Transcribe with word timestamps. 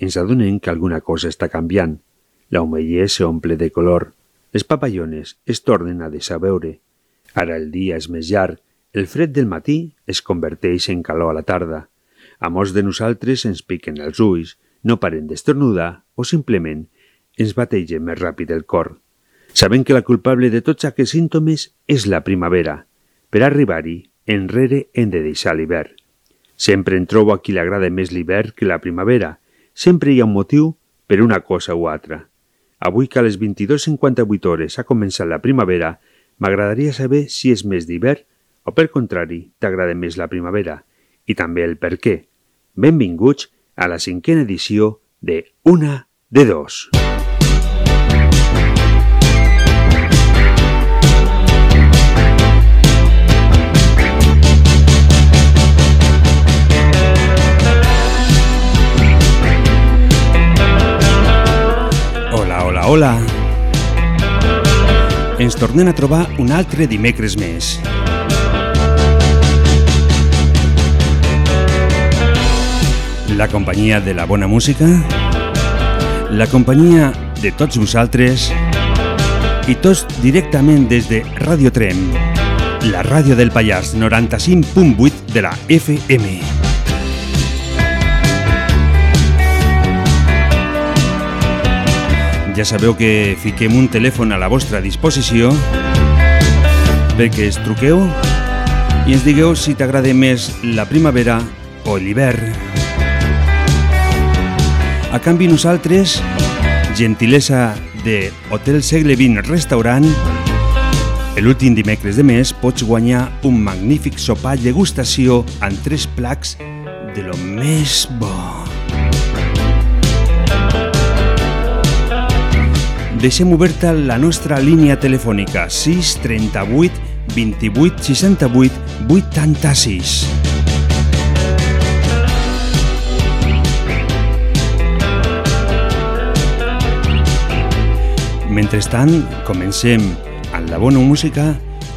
ens 0.00 0.16
adonem 0.16 0.58
que 0.58 0.72
alguna 0.72 1.02
cosa 1.04 1.28
està 1.28 1.50
canviant. 1.52 1.98
La 2.50 2.64
humellé 2.64 3.06
s'omple 3.08 3.60
de 3.60 3.70
color. 3.70 4.10
Els 4.52 4.66
papallones 4.66 5.36
es 5.46 5.62
tornen 5.62 6.02
a 6.02 6.10
desaveure. 6.10 6.78
Ara 7.38 7.60
el 7.60 7.70
dia 7.70 8.00
és 8.00 8.08
més 8.10 8.32
llarg 8.32 8.58
el 8.92 9.06
fred 9.06 9.30
del 9.30 9.46
matí 9.46 9.94
es 10.06 10.20
converteix 10.20 10.88
en 10.90 11.04
calor 11.06 11.30
a 11.30 11.34
la 11.38 11.44
tarda. 11.46 11.84
A 12.40 12.50
molts 12.50 12.72
de 12.74 12.82
nosaltres 12.82 13.44
ens 13.46 13.62
piquen 13.62 14.00
els 14.02 14.18
ulls, 14.18 14.56
no 14.82 14.98
paren 14.98 15.28
d'estornudar 15.30 16.02
o 16.18 16.26
simplement 16.26 16.88
ens 17.38 17.54
batege 17.54 18.00
més 18.02 18.18
ràpid 18.18 18.50
el 18.50 18.64
cor. 18.66 18.96
Sabem 19.54 19.84
que 19.84 19.94
la 19.94 20.02
culpable 20.06 20.50
de 20.50 20.62
tots 20.66 20.88
aquests 20.88 21.14
símptomes 21.14 21.68
és 21.86 22.06
la 22.10 22.22
primavera. 22.26 22.86
Per 23.30 23.44
arribar-hi, 23.46 24.10
enrere 24.26 24.88
hem 24.94 25.10
de 25.14 25.22
deixar 25.22 25.54
l'hivern. 25.54 25.94
Sempre 26.56 26.98
en 26.98 27.06
trobo 27.06 27.32
a 27.32 27.38
qui 27.40 27.54
li 27.54 27.62
agrada 27.62 27.90
més 27.90 28.10
l'hivern 28.10 28.50
que 28.56 28.66
la 28.66 28.80
primavera. 28.82 29.36
Sempre 29.80 30.12
hi 30.12 30.18
ha 30.20 30.26
un 30.28 30.34
motiu 30.36 30.74
per 31.08 31.22
una 31.24 31.38
cosa 31.40 31.72
o 31.74 31.86
altra. 31.88 32.18
Avui 32.84 33.06
que 33.08 33.20
a 33.20 33.22
les 33.24 33.38
22.58 33.40 34.50
hores 34.52 34.76
ha 34.76 34.84
començat 34.84 35.30
la 35.30 35.40
primavera, 35.40 35.94
m'agradaria 36.36 36.92
saber 36.92 37.22
si 37.32 37.48
és 37.54 37.64
més 37.64 37.88
d'hivern 37.88 38.20
o 38.68 38.76
per 38.76 38.90
contrari, 38.92 39.40
t'agrada 39.56 39.96
més 39.96 40.20
la 40.20 40.28
primavera, 40.28 40.82
i 41.24 41.32
també 41.32 41.64
el 41.64 41.78
per 41.80 41.94
què. 41.96 42.18
Benvinguts 42.76 43.48
a 43.80 43.88
la 43.88 43.96
cinquena 43.96 44.44
edició 44.44 44.98
de 45.24 45.46
Una 45.64 46.02
de 46.28 46.44
Dos. 46.52 46.90
Hola, 46.92 47.09
hola. 62.90 63.20
Ens 65.38 65.54
tornem 65.54 65.86
a 65.86 65.92
trobar 65.94 66.24
un 66.42 66.48
altre 66.50 66.88
dimecres 66.90 67.36
més. 67.38 67.76
La 73.38 73.46
companyia 73.52 74.00
de 74.02 74.14
la 74.18 74.26
bona 74.26 74.50
música, 74.50 74.88
la 76.34 76.48
companyia 76.50 77.12
de 77.38 77.54
tots 77.54 77.78
vosaltres 77.78 78.48
i 79.70 79.78
tots 79.78 80.02
directament 80.18 80.88
des 80.90 81.06
de 81.06 81.22
Radio 81.46 81.70
Trem, 81.70 82.08
la 82.90 83.06
ràdio 83.06 83.38
del 83.38 83.54
Pallars 83.54 83.94
95.8 83.94 85.30
de 85.30 85.46
la 85.46 85.54
FM. 85.68 86.59
Ja 92.56 92.64
sabeu 92.66 92.96
que 92.98 93.36
fiquem 93.38 93.76
un 93.78 93.86
telèfon 93.88 94.32
a 94.34 94.38
la 94.40 94.48
vostra 94.50 94.80
disposició 94.82 95.52
perquè 97.18 97.46
es 97.46 97.58
truqueu 97.62 98.02
i 99.06 99.14
ens 99.14 99.24
digueu 99.24 99.54
si 99.56 99.76
t'agrada 99.78 100.12
més 100.16 100.50
la 100.64 100.86
primavera 100.88 101.38
o 101.86 101.96
l'hivern. 101.96 102.52
A 105.10 105.18
canvi 105.22 105.48
nosaltres, 105.50 106.20
gentilesa 106.96 107.74
de 108.04 108.30
Hotel 108.50 108.82
Segle 108.82 109.16
XX 109.18 109.46
Restaurant, 109.48 110.06
l'últim 111.40 111.74
dimecres 111.74 112.20
de 112.20 112.26
mes 112.26 112.54
pots 112.62 112.84
guanyar 112.86 113.28
un 113.48 113.60
magnífic 113.64 114.20
sopar 114.20 114.58
degustació 114.60 115.42
amb 115.60 115.80
tres 115.86 116.08
placs 116.16 116.56
de 117.14 117.26
lo 117.26 117.36
més 117.40 118.04
bo. 118.20 118.59
Deixem 123.20 123.52
oberta 123.52 123.92
la 123.92 124.16
nostra 124.16 124.56
línia 124.58 124.94
telefònica 124.96 125.66
638 125.68 127.34
28 127.34 128.00
68 128.00 128.72
86. 129.12 130.24
Mentrestant, 138.48 139.12
comencem 139.44 140.00
amb 140.56 140.72
la 140.72 140.80
bona 140.80 141.04
música 141.04 141.50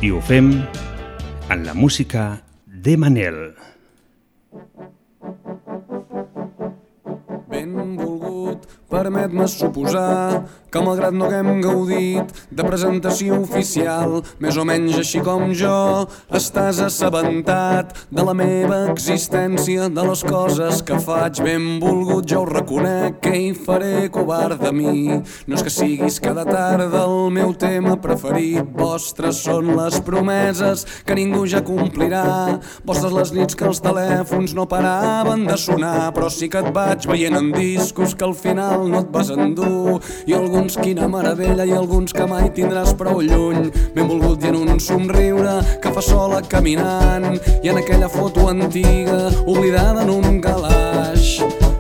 i 0.03 0.11
ho 0.11 0.19
fem 0.19 0.51
amb 1.47 1.63
la 1.63 1.71
música 1.71 2.33
de 2.67 2.99
Manel. 2.99 3.72
Permet-me 9.03 9.47
suposar 9.47 10.43
que 10.73 10.81
malgrat 10.81 11.13
no 11.13 11.27
haguem 11.27 11.59
gaudit 11.61 12.31
de 12.49 12.63
presentació 12.65 13.35
oficial, 13.43 14.23
més 14.41 14.55
o 14.57 14.63
menys 14.65 14.95
així 14.97 15.19
com 15.21 15.51
jo, 15.53 16.07
estàs 16.33 16.79
assabentat 16.81 17.91
de 18.09 18.25
la 18.25 18.33
meva 18.33 18.79
existència, 18.89 19.85
de 19.93 20.05
les 20.07 20.23
coses 20.25 20.81
que 20.81 20.97
faig. 21.03 21.43
Benvolgut, 21.45 22.25
jo 22.31 22.41
ho 22.41 22.47
reconec, 22.49 23.19
que 23.21 23.33
hi 23.37 23.51
faré 23.53 24.07
covard 24.13 24.63
de 24.63 24.71
mi. 24.73 25.19
No 25.45 25.59
és 25.59 25.65
que 25.67 25.73
siguis 25.73 26.17
cada 26.23 26.47
tarda 26.47 27.03
el 27.03 27.29
meu 27.35 27.53
tema 27.53 27.93
preferit, 28.01 28.65
vostres 28.73 29.43
són 29.45 29.75
les 29.77 29.99
promeses 30.01 30.87
que 31.05 31.19
ningú 31.19 31.45
ja 31.45 31.61
complirà, 31.61 32.57
vostres 32.87 33.13
les 33.13 33.35
nits 33.37 33.59
que 33.59 33.69
els 33.69 33.83
telèfons 33.83 34.57
no 34.57 34.65
paraven 34.71 35.45
de 35.45 35.59
sonar, 35.61 36.09
però 36.17 36.33
sí 36.33 36.49
que 36.49 36.65
et 36.65 36.73
vaig 36.73 37.05
veient 37.13 37.37
en 37.37 37.53
discos 37.53 38.17
que 38.17 38.25
al 38.25 38.33
final 38.33 38.89
no 38.93 39.01
et 39.01 39.09
vas 39.11 39.29
endur, 39.33 39.99
i 40.29 40.33
algun 40.37 40.53
alguns 40.53 40.77
quina 40.77 41.07
meravella 41.09 41.65
i 41.65 41.73
alguns 41.73 42.13
que 42.13 42.27
mai 42.29 42.51
tindràs 42.53 42.93
prou 42.99 43.23
lluny. 43.25 43.71
Benvolgut 43.95 44.45
i 44.45 44.51
en 44.51 44.59
un 44.61 44.79
somriure 44.79 45.57
que 45.81 45.91
fa 45.91 46.05
sola 46.05 46.43
caminant 46.55 47.33
i 47.63 47.73
en 47.73 47.81
aquella 47.81 48.09
foto 48.09 48.47
antiga 48.53 49.27
oblidada 49.47 50.05
en 50.05 50.13
un 50.21 50.41
calaix. 50.41 51.72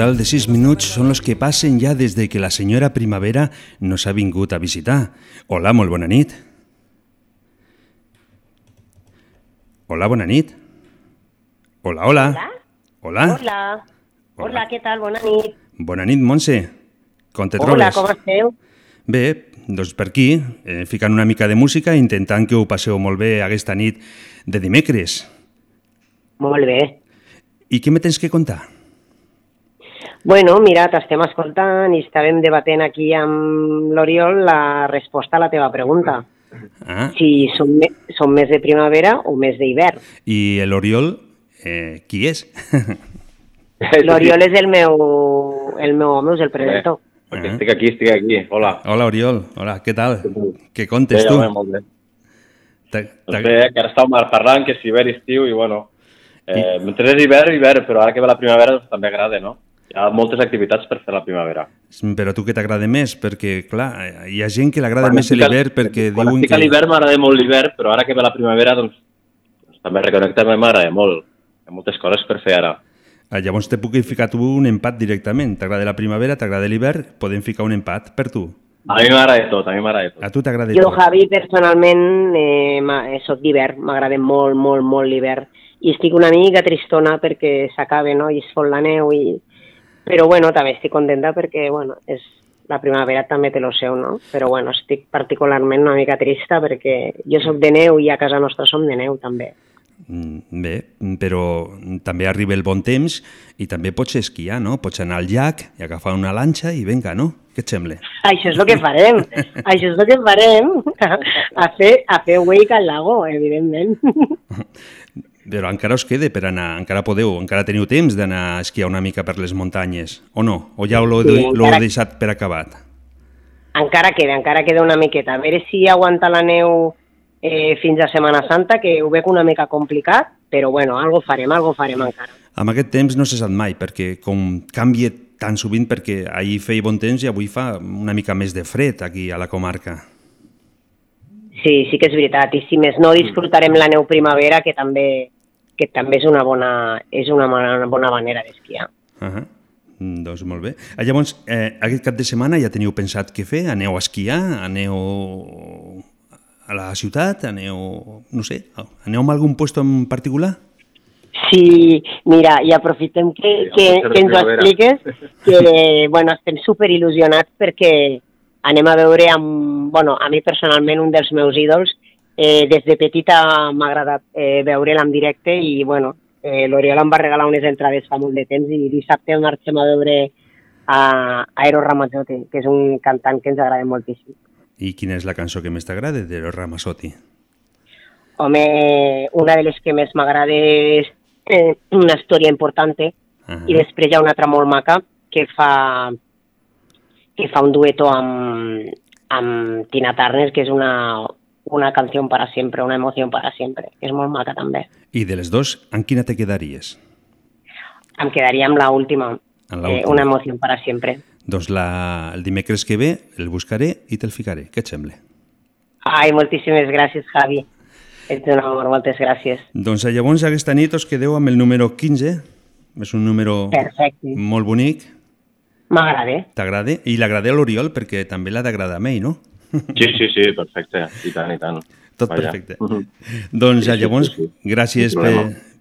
Total 0.00 0.16
de 0.16 0.24
6 0.24 0.46
minuts 0.48 0.86
són 0.94 1.10
los 1.12 1.20
que 1.20 1.34
passen 1.36 1.74
ja 1.76 1.90
des 1.92 2.14
de 2.16 2.24
que 2.32 2.40
la 2.40 2.48
senyora 2.48 2.88
Primavera 2.94 3.50
nos 3.84 4.06
ha 4.06 4.14
vingut 4.16 4.54
a 4.56 4.58
visitar. 4.58 5.12
Hola, 5.46 5.74
molt 5.76 5.92
bona 5.92 6.06
nit. 6.08 6.32
Hola, 9.92 10.08
bona 10.08 10.24
nit. 10.24 10.54
Hola, 11.82 12.08
hola. 12.08 12.24
Hola? 12.30 12.48
Hola. 13.02 13.26
Hola. 13.34 13.58
Hola, 14.40 14.64
què 14.72 14.80
tal? 14.80 15.04
Bona 15.04 15.20
nit. 15.20 15.52
Bona 15.76 16.08
nit, 16.08 16.24
Montse. 16.24 16.56
Com 17.36 17.52
te 17.52 17.60
trobes? 17.60 17.76
Hola, 17.76 17.92
com 17.92 18.08
esteu? 18.16 18.54
Bé, 19.04 19.52
doncs 19.68 19.92
per 19.92 20.08
aquí, 20.14 20.30
eh, 20.64 20.86
ficant 20.88 21.12
una 21.12 21.28
mica 21.28 21.44
de 21.44 21.60
música 21.60 21.92
i 21.92 22.00
intentant 22.00 22.48
que 22.48 22.56
ho 22.56 22.64
passeu 22.64 22.96
molt 22.96 23.20
bé 23.20 23.42
aquesta 23.44 23.76
nit 23.76 24.00
de 24.46 24.64
dimecres. 24.64 25.26
Molt 26.40 26.64
bé. 26.64 26.82
I 27.68 27.84
què 27.84 27.92
me 27.92 28.00
tens 28.00 28.16
que 28.16 28.32
contar? 28.32 28.79
Bueno, 30.22 30.58
mira, 30.60 30.84
t'estem 30.92 31.22
escoltant 31.24 31.94
i 31.96 32.02
estàvem 32.04 32.42
debatent 32.44 32.82
aquí 32.84 33.08
amb 33.16 33.92
l'Oriol 33.96 34.42
la 34.44 34.86
resposta 34.90 35.38
a 35.38 35.40
la 35.46 35.48
teva 35.52 35.70
pregunta. 35.72 36.18
Ah, 36.84 37.10
Si 37.16 37.48
som, 37.56 37.70
me 37.78 37.88
som 38.18 38.32
més 38.34 38.48
de 38.50 38.58
primavera 38.60 39.14
o 39.24 39.36
més 39.38 39.56
d'hivern. 39.58 40.00
I 40.26 40.60
l'Oriol, 40.66 41.12
eh, 41.64 42.02
qui 42.08 42.26
és? 42.28 42.42
L'Oriol 44.04 44.42
és 44.44 44.58
el 44.60 44.66
meu, 44.68 44.98
el 45.80 45.94
meu 45.96 46.10
home, 46.18 46.34
és 46.34 46.40
el 46.44 46.50
predictor. 46.52 46.98
Perquè 47.30 47.46
Ah. 47.48 47.52
estic 47.54 47.70
aquí, 47.70 47.86
estic 47.94 48.10
aquí. 48.10 48.40
Hola. 48.50 48.80
Hola, 48.84 49.06
Oriol. 49.06 49.44
Hola, 49.56 49.78
què 49.82 49.94
tal? 49.94 50.18
Què 50.74 50.86
contes 50.90 51.22
Bé, 51.22 51.28
tu? 51.30 51.36
home, 51.38 51.48
molt 51.48 51.70
bé. 51.70 51.80
T'ha- 52.90 53.02
Doncs 53.06 53.24
t'ha- 53.30 53.40
bé, 53.40 53.72
que 53.72 53.78
ara 53.80 53.88
estàvem 53.94 54.30
parlant 54.30 54.66
que 54.66 54.74
si 54.82 54.88
hivern 54.88 55.08
i 55.08 55.12
estiu 55.12 55.46
i 55.46 55.52
bueno, 55.52 55.90
eh, 56.46 56.78
mentre 56.82 57.06
és 57.14 57.22
hivern, 57.24 57.54
hivern, 57.54 57.86
però 57.86 58.02
ara 58.02 58.12
que 58.12 58.20
ve 58.20 58.26
la 58.26 58.36
primavera 58.36 58.72
doncs, 58.72 58.90
també 58.90 59.06
agrada, 59.06 59.38
no? 59.38 59.56
Hi 59.90 59.98
ha 59.98 60.04
moltes 60.14 60.38
activitats 60.38 60.86
per 60.86 61.00
fer 61.02 61.10
la 61.10 61.24
primavera. 61.24 61.64
Però 62.18 62.30
a 62.30 62.34
tu 62.36 62.44
què 62.46 62.54
t'agrada 62.54 62.86
més? 62.86 63.16
Perquè, 63.18 63.56
clar, 63.66 63.88
hi 64.30 64.38
ha 64.38 64.48
gent 64.54 64.70
que 64.70 64.82
l'agrada 64.84 65.08
Quan 65.08 65.18
més 65.18 65.30
l'hivern 65.34 65.72
perquè 65.74 66.12
Quan 66.14 66.30
diuen 66.30 66.44
que... 66.46 66.60
l'hivern 66.62 66.92
m'agrada 66.92 67.18
molt 67.18 67.40
l'hivern, 67.40 67.74
però 67.74 67.90
ara 67.90 68.04
que 68.06 68.14
ve 68.14 68.22
la 68.22 68.30
primavera 68.36 68.76
doncs, 68.78 68.94
doncs 69.66 69.82
també 69.82 70.04
reconnectar-me 70.06 70.54
m'agrada 70.54 70.94
molt. 70.94 71.24
Hi 71.66 71.72
ha 71.72 71.74
moltes 71.74 71.98
coses 71.98 72.22
per 72.28 72.38
fer 72.44 72.54
ara. 72.60 72.76
Ah, 73.30 73.42
Llavors 73.42 73.66
te 73.70 73.78
puc 73.82 73.98
ficar 74.06 74.30
tu 74.30 74.38
un 74.42 74.70
empat 74.70 74.96
directament. 74.98 75.58
T'agrada 75.58 75.86
la 75.86 75.98
primavera, 75.98 76.38
t'agrada 76.38 76.70
l'hivern, 76.70 77.04
podem 77.18 77.42
ficar 77.42 77.66
un 77.66 77.74
empat 77.74 78.14
per 78.14 78.30
tu. 78.30 78.46
A 78.86 79.02
mi 79.02 79.10
m'agrada 79.10 79.50
tot, 79.50 79.66
a 79.66 79.74
mi 79.74 79.82
m'agrada 79.82 80.14
tot. 80.14 80.22
A 80.22 80.30
tu 80.30 80.40
t'agrada 80.42 80.72
Jo, 80.74 80.86
tot. 80.86 80.96
Javi, 81.02 81.26
personalment, 81.28 82.34
eh, 82.38 82.78
eh, 82.78 83.20
soc 83.26 83.42
d'hivern, 83.42 83.82
m'agrada 83.82 84.18
molt, 84.18 84.54
molt, 84.54 84.86
molt 84.86 85.10
l'hivern. 85.10 85.50
I 85.82 85.94
estic 85.94 86.14
una 86.14 86.30
mica 86.30 86.62
tristona 86.62 87.18
perquè 87.18 87.72
s'acaba, 87.74 88.14
no?, 88.14 88.30
i 88.30 88.38
es 88.38 88.50
fot 88.54 88.70
la 88.70 88.80
neu 88.84 89.10
i... 89.14 89.38
Però, 90.10 90.26
bueno, 90.28 90.52
també 90.56 90.74
estic 90.76 90.92
contenta 90.92 91.32
perquè, 91.36 91.70
bueno, 91.70 92.00
és... 92.06 92.22
la 92.70 92.78
primavera 92.78 93.24
també 93.26 93.48
té 93.50 93.58
lo 93.58 93.72
seu, 93.74 93.96
no? 93.98 94.12
Però, 94.30 94.46
bueno, 94.52 94.70
estic 94.70 95.08
particularment 95.10 95.82
una 95.82 95.96
mica 95.96 96.14
trista 96.20 96.60
perquè 96.62 96.94
jo 97.26 97.40
sóc 97.42 97.58
de 97.58 97.72
neu 97.74 97.98
i 97.98 98.10
a 98.10 98.18
casa 98.20 98.38
nostra 98.38 98.66
som 98.70 98.84
de 98.86 98.94
neu, 98.94 99.16
també. 99.18 99.48
Mm, 100.06 100.62
Bé, 100.62 100.76
però 101.20 101.42
també 102.06 102.28
arriba 102.30 102.54
el 102.54 102.62
bon 102.62 102.80
temps 102.86 103.18
i 103.58 103.66
també 103.68 103.92
pots 103.92 104.16
esquiar, 104.20 104.60
no? 104.62 104.78
Pots 104.80 105.02
anar 105.02 105.18
al 105.20 105.28
llac 105.28 105.66
i 105.78 105.84
agafar 105.84 106.14
una 106.16 106.32
lanxa 106.32 106.72
i 106.72 106.86
vinga, 106.86 107.12
no? 107.14 107.32
Què 107.50 107.64
et 107.64 107.74
sembla? 107.74 107.98
Això 108.30 108.52
és 108.52 108.58
el 108.62 108.68
que 108.68 108.78
farem. 108.78 109.18
Això 109.64 109.90
és 109.90 109.98
el 109.98 110.06
que 110.08 110.20
farem. 110.24 110.70
A 111.64 111.66
fer, 111.76 111.90
a 112.06 112.20
fer 112.24 112.38
wake 112.38 112.72
al 112.72 112.86
lago, 112.86 113.18
evidentment. 113.26 113.98
Però 115.48 115.70
encara 115.72 115.94
us 115.96 116.04
queda 116.04 116.28
per 116.28 116.44
anar, 116.50 116.74
encara 116.78 117.00
podeu, 117.02 117.38
encara 117.40 117.64
teniu 117.64 117.86
temps 117.88 118.14
d'anar 118.16 118.58
a 118.58 118.60
esquiar 118.60 118.90
una 118.90 119.00
mica 119.00 119.24
per 119.24 119.38
les 119.40 119.54
muntanyes, 119.56 120.18
o 120.34 120.42
no? 120.44 120.72
O 120.76 120.86
ja 120.86 121.00
l'heu 121.00 121.22
Sí, 121.24 121.44
encara- 121.46 121.78
deixat 121.80 122.18
per 122.20 122.28
acabat? 122.34 122.74
Encara 123.74 124.10
queda, 124.12 124.34
encara 124.36 124.64
queda 124.66 124.82
una 124.82 124.96
miqueta. 124.96 125.34
A 125.34 125.38
veure 125.38 125.62
si 125.70 125.86
aguanta 125.88 126.28
la 126.28 126.42
neu 126.42 126.92
eh, 127.40 127.76
fins 127.80 128.00
a 128.00 128.08
Setmana 128.12 128.42
Santa, 128.48 128.80
que 128.82 128.98
ho 129.02 129.08
veig 129.08 129.26
una 129.30 129.44
mica 129.44 129.66
complicat, 129.66 130.28
però 130.50 130.70
bueno, 130.70 130.98
algo 130.98 131.22
farem, 131.22 131.50
algo 131.52 131.72
farem 131.74 132.02
encara. 132.02 132.32
Amb 132.60 132.70
aquest 132.74 132.90
temps 132.90 133.16
no 133.16 133.24
se 133.24 133.38
sap 133.38 133.48
mai, 133.50 133.74
perquè 133.78 134.18
com 134.20 134.60
canvia 134.74 135.10
tan 135.40 135.56
sovint, 135.56 135.86
perquè 135.88 136.26
ahir 136.28 136.58
feia 136.60 136.82
bon 136.82 136.98
temps 137.00 137.22
i 137.24 137.28
avui 137.30 137.46
fa 137.48 137.78
una 137.80 138.12
mica 138.12 138.34
més 138.34 138.52
de 138.52 138.64
fred 138.64 139.00
aquí 139.06 139.30
a 139.30 139.38
la 139.38 139.46
comarca. 139.48 140.02
Sí, 141.62 141.74
sí 141.90 141.98
que 141.98 142.08
és 142.08 142.16
veritat. 142.16 142.54
I 142.56 142.64
si 142.68 142.78
més 142.80 142.98
no, 143.02 143.12
disfrutarem 143.16 143.76
la 143.76 143.88
neu 143.92 144.06
primavera, 144.08 144.62
que 144.64 144.74
també 144.76 145.30
que 145.80 145.88
també 145.88 146.18
és 146.20 146.26
una 146.28 146.42
bona, 146.44 147.00
és 147.10 147.30
una 147.32 147.46
bona, 147.48 147.86
bona 147.88 148.10
manera 148.12 148.42
d'esquiar. 148.44 148.90
Uh 149.20 149.28
-huh. 149.28 149.46
Doncs 150.00 150.44
molt 150.44 150.62
bé. 150.62 150.74
Ah, 150.96 151.04
Llavors, 151.04 151.36
eh, 151.46 151.76
aquest 151.80 152.04
cap 152.04 152.16
de 152.16 152.24
setmana 152.24 152.58
ja 152.58 152.70
teniu 152.70 152.92
pensat 152.92 153.32
què 153.36 153.44
fer? 153.44 153.68
Aneu 153.68 153.94
a 153.96 153.98
esquiar? 153.98 154.64
Aneu 154.64 154.96
a 156.66 156.74
la 156.74 156.94
ciutat? 156.94 157.44
Aneu, 157.44 158.22
no 158.32 158.42
sé, 158.42 158.64
aneu 159.04 159.20
a 159.20 159.32
algun 159.32 159.56
lloc 159.58 159.76
en 159.76 160.06
particular? 160.06 160.56
Sí, 161.50 162.02
mira, 162.24 162.62
i 162.62 162.72
aprofitem 162.72 163.32
que, 163.32 163.52
Sí, 163.64 163.70
que, 163.76 164.08
que 164.08 164.20
ens 164.20 164.32
ho 164.32 164.40
expliques, 164.40 165.00
que 165.44 166.08
bueno, 166.14 166.32
estem 166.32 166.56
super 166.64 166.90
il·lusionats 166.90 167.50
perquè 167.58 168.20
anem 168.62 168.86
a 168.86 168.96
veure 168.96 169.28
amb, 169.32 169.90
bueno, 169.92 170.16
a 170.20 170.28
mi 170.28 170.40
personalment 170.42 171.00
un 171.00 171.12
dels 171.14 171.30
meus 171.32 171.56
ídols, 171.56 171.92
eh, 172.36 172.66
des 172.68 172.84
de 172.84 172.96
petita 172.96 173.70
m'ha 173.72 173.88
agradat 173.88 174.22
eh, 174.34 174.62
veure'l 174.66 175.00
en 175.00 175.12
directe 175.12 175.54
i 175.54 175.84
bueno, 175.84 176.14
eh, 176.42 176.66
l'Oriol 176.68 176.98
em 177.02 177.10
va 177.12 177.20
regalar 177.20 177.48
unes 177.48 177.64
entrades 177.64 178.08
fa 178.08 178.18
molt 178.18 178.34
de 178.34 178.46
temps 178.48 178.70
i 178.70 178.88
dissabte 178.92 179.38
marxem 179.38 179.78
a 179.78 179.88
veure 179.94 180.18
a 180.90 181.00
Aero 181.54 181.80
Ramazzotti, 181.84 182.46
que 182.50 182.62
és 182.62 182.66
un 182.66 182.98
cantant 182.98 183.38
que 183.40 183.52
ens 183.52 183.60
agrada 183.60 183.86
moltíssim. 183.86 184.34
I 184.80 184.94
quina 184.96 185.18
és 185.20 185.26
la 185.28 185.36
cançó 185.36 185.62
que 185.62 185.70
més 185.70 185.84
t'agrada 185.86 186.24
de 186.26 186.40
los 186.40 186.54
Ramazzotti? 186.54 187.12
Home, 188.40 188.62
una 189.36 189.56
de 189.56 189.66
les 189.66 189.76
que 189.84 189.92
més 189.92 190.14
m'agrada 190.16 190.56
és 190.56 191.10
eh, 191.44 191.76
una 191.92 192.16
història 192.16 192.50
important 192.50 192.96
Ah, 193.50 193.58
i 193.66 193.74
després 193.74 194.10
hi 194.10 194.14
ha 194.14 194.22
una 194.22 194.30
altra 194.30 194.46
molt 194.46 194.68
maca 194.70 195.00
que 195.32 195.46
fa 195.56 196.12
que 197.40 197.48
fa 197.52 197.62
un 197.64 197.72
dueto 197.72 198.08
amb, 198.12 198.90
amb 199.32 199.86
Tina 199.92 200.12
Turner, 200.18 200.50
que 200.52 200.64
és 200.64 200.70
una, 200.72 201.26
una 201.70 201.92
canció 201.96 202.26
para 202.28 202.50
sempre, 202.52 202.84
una 202.84 202.98
emoció 203.00 203.28
para 203.30 203.52
sempre, 203.56 203.90
que 203.98 204.10
és 204.10 204.12
molt 204.16 204.32
maca 204.32 204.54
també. 204.56 204.86
I 205.12 205.24
de 205.24 205.38
les 205.40 205.50
dos, 205.50 205.78
en 205.94 206.04
quina 206.04 206.26
te 206.26 206.36
quedaries? 206.36 206.96
Em 208.20 208.30
quedaria 208.34 208.68
amb 208.68 208.78
la 208.78 208.90
última, 208.92 209.32
En 209.70 209.82
la 209.82 209.90
eh, 209.90 210.04
una 210.06 210.22
emoció 210.22 210.58
para 210.58 210.76
sempre. 210.84 211.20
Doncs 211.46 211.70
la, 211.72 212.32
el 212.34 212.44
dimecres 212.44 212.84
que 212.84 212.98
ve 213.00 213.10
el 213.38 213.48
buscaré 213.48 214.04
i 214.10 214.18
te'l 214.20 214.34
ficaré. 214.34 214.68
Què 214.70 214.84
et 214.84 214.90
sembla? 214.90 215.16
Ai, 216.06 216.32
moltíssimes 216.36 216.88
gràcies, 216.92 217.26
Javi. 217.32 217.62
Un 218.30 218.60
amor, 218.60 218.86
moltes 218.92 219.18
gràcies. 219.18 219.62
Doncs 219.74 220.04
llavors 220.06 220.44
aquesta 220.46 220.74
nit 220.76 220.92
us 220.94 221.06
quedeu 221.08 221.34
amb 221.34 221.50
el 221.50 221.58
número 221.58 221.96
15. 221.98 222.36
És 223.00 223.14
un 223.14 223.24
número 223.24 223.70
Perfecte. 223.72 224.34
molt 224.36 224.66
bonic. 224.66 225.02
M'agrada. 225.90 226.36
T'agrada? 226.54 226.94
I 227.04 227.16
l'agrada 227.18 227.50
a 227.50 227.54
l'Oriol 227.56 227.90
perquè 227.94 228.22
també 228.30 228.52
l'ha 228.54 228.62
d'agradar 228.62 229.00
a 229.00 229.08
ell, 229.10 229.20
no? 229.22 229.36
Sí, 229.72 230.06
sí, 230.18 230.28
sí, 230.34 230.52
perfecte. 230.56 231.04
I 231.26 231.32
tant, 231.34 231.50
i 231.54 231.58
tant. 231.58 231.80
Tot 232.16 232.28
Vaja. 232.30 232.42
perfecte. 232.50 232.76
Mhm. 232.80 233.06
Doncs 233.52 233.84
Sí, 233.86 233.90
sí, 233.92 233.98
llavors, 233.98 234.26
sí, 234.34 234.46
sí. 234.46 234.70
gràcies 234.74 235.14
per, 235.14 235.32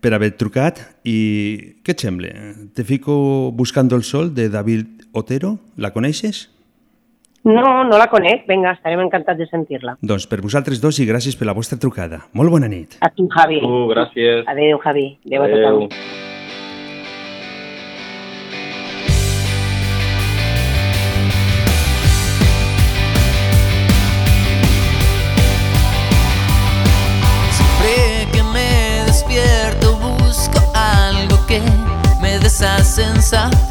per 0.01 0.13
haver 0.13 0.31
trucat 0.37 0.79
i 1.03 1.75
què 1.83 1.91
et 1.95 1.99
sembla? 1.99 2.29
Te 2.73 2.83
fico 2.83 3.51
Buscando 3.51 3.95
el 3.95 4.03
Sol 4.03 4.33
de 4.33 4.49
David 4.49 4.85
Otero, 5.11 5.59
la 5.75 5.91
coneixes? 5.91 6.49
No, 7.43 7.83
no 7.83 7.97
la 7.97 8.07
conec. 8.11 8.45
Vinga, 8.47 8.73
estarem 8.75 8.99
encantats 8.99 9.39
de 9.39 9.47
sentir-la. 9.47 9.95
Doncs 10.01 10.27
per 10.27 10.41
vosaltres 10.41 10.81
dos 10.81 10.99
i 10.99 11.05
gràcies 11.07 11.37
per 11.39 11.47
la 11.47 11.53
vostra 11.53 11.79
trucada. 11.79 12.25
Molt 12.33 12.51
bona 12.51 12.67
nit. 12.67 12.97
A 13.01 13.09
tu, 13.09 13.27
Javi. 13.31 13.61
Uh, 13.63 13.87
gràcies. 13.93 14.43
Adéu, 14.45 14.77
Javi. 14.83 15.17
Adéu 15.25 15.41
a 15.41 15.45
Adéu. 15.45 15.87
tothom. 15.87 16.28
Esa 32.59 32.83
sensación. 32.83 33.68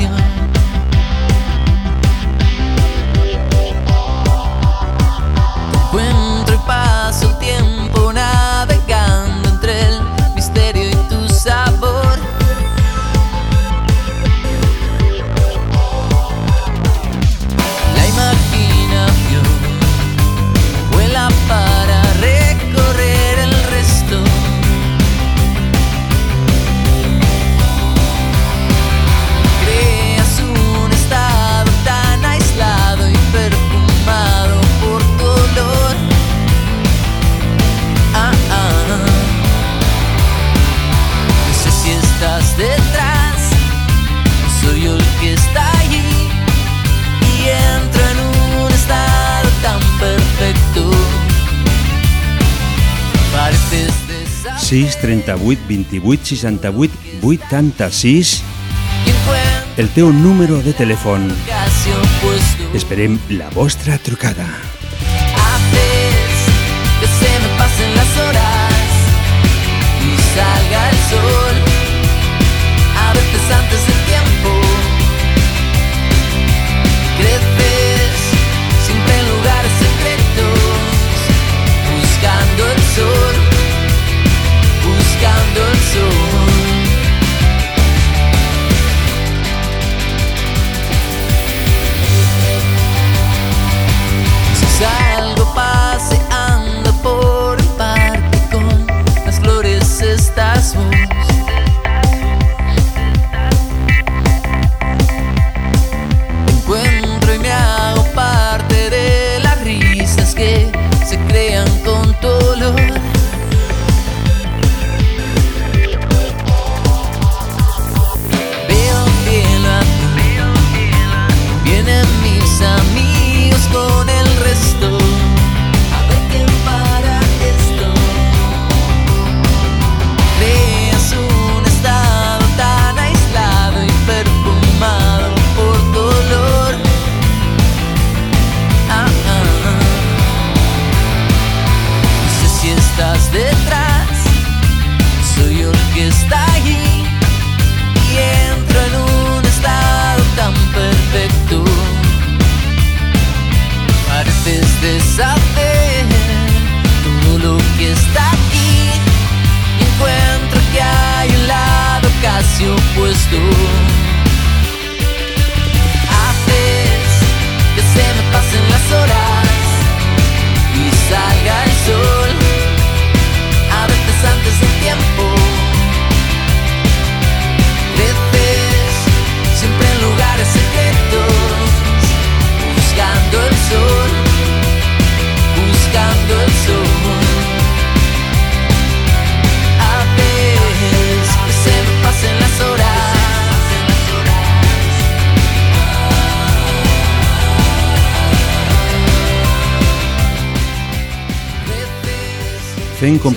6 55.38 55.58
38 55.66 55.66
28 55.68 56.24
68 56.24 56.92
86 57.22 58.42
y 59.06 59.10
encuentro 59.10 59.58
el 59.78 59.88
teu 59.90 60.12
número 60.12 60.60
de 60.60 60.72
telèfon. 60.72 61.30
opuesto. 61.30 62.64
Esperem 62.74 63.16
la 63.28 63.48
vostra 63.50 63.96
trucada. 63.98 64.48
Haces 65.38 66.38
que 66.98 67.06
se 67.06 67.30
me 67.38 67.48
pasen 67.56 67.94
las 67.94 68.12
horas 68.18 68.74
y 70.02 70.10
salga 70.34 70.90
el 70.90 70.96
sol. 71.10 71.47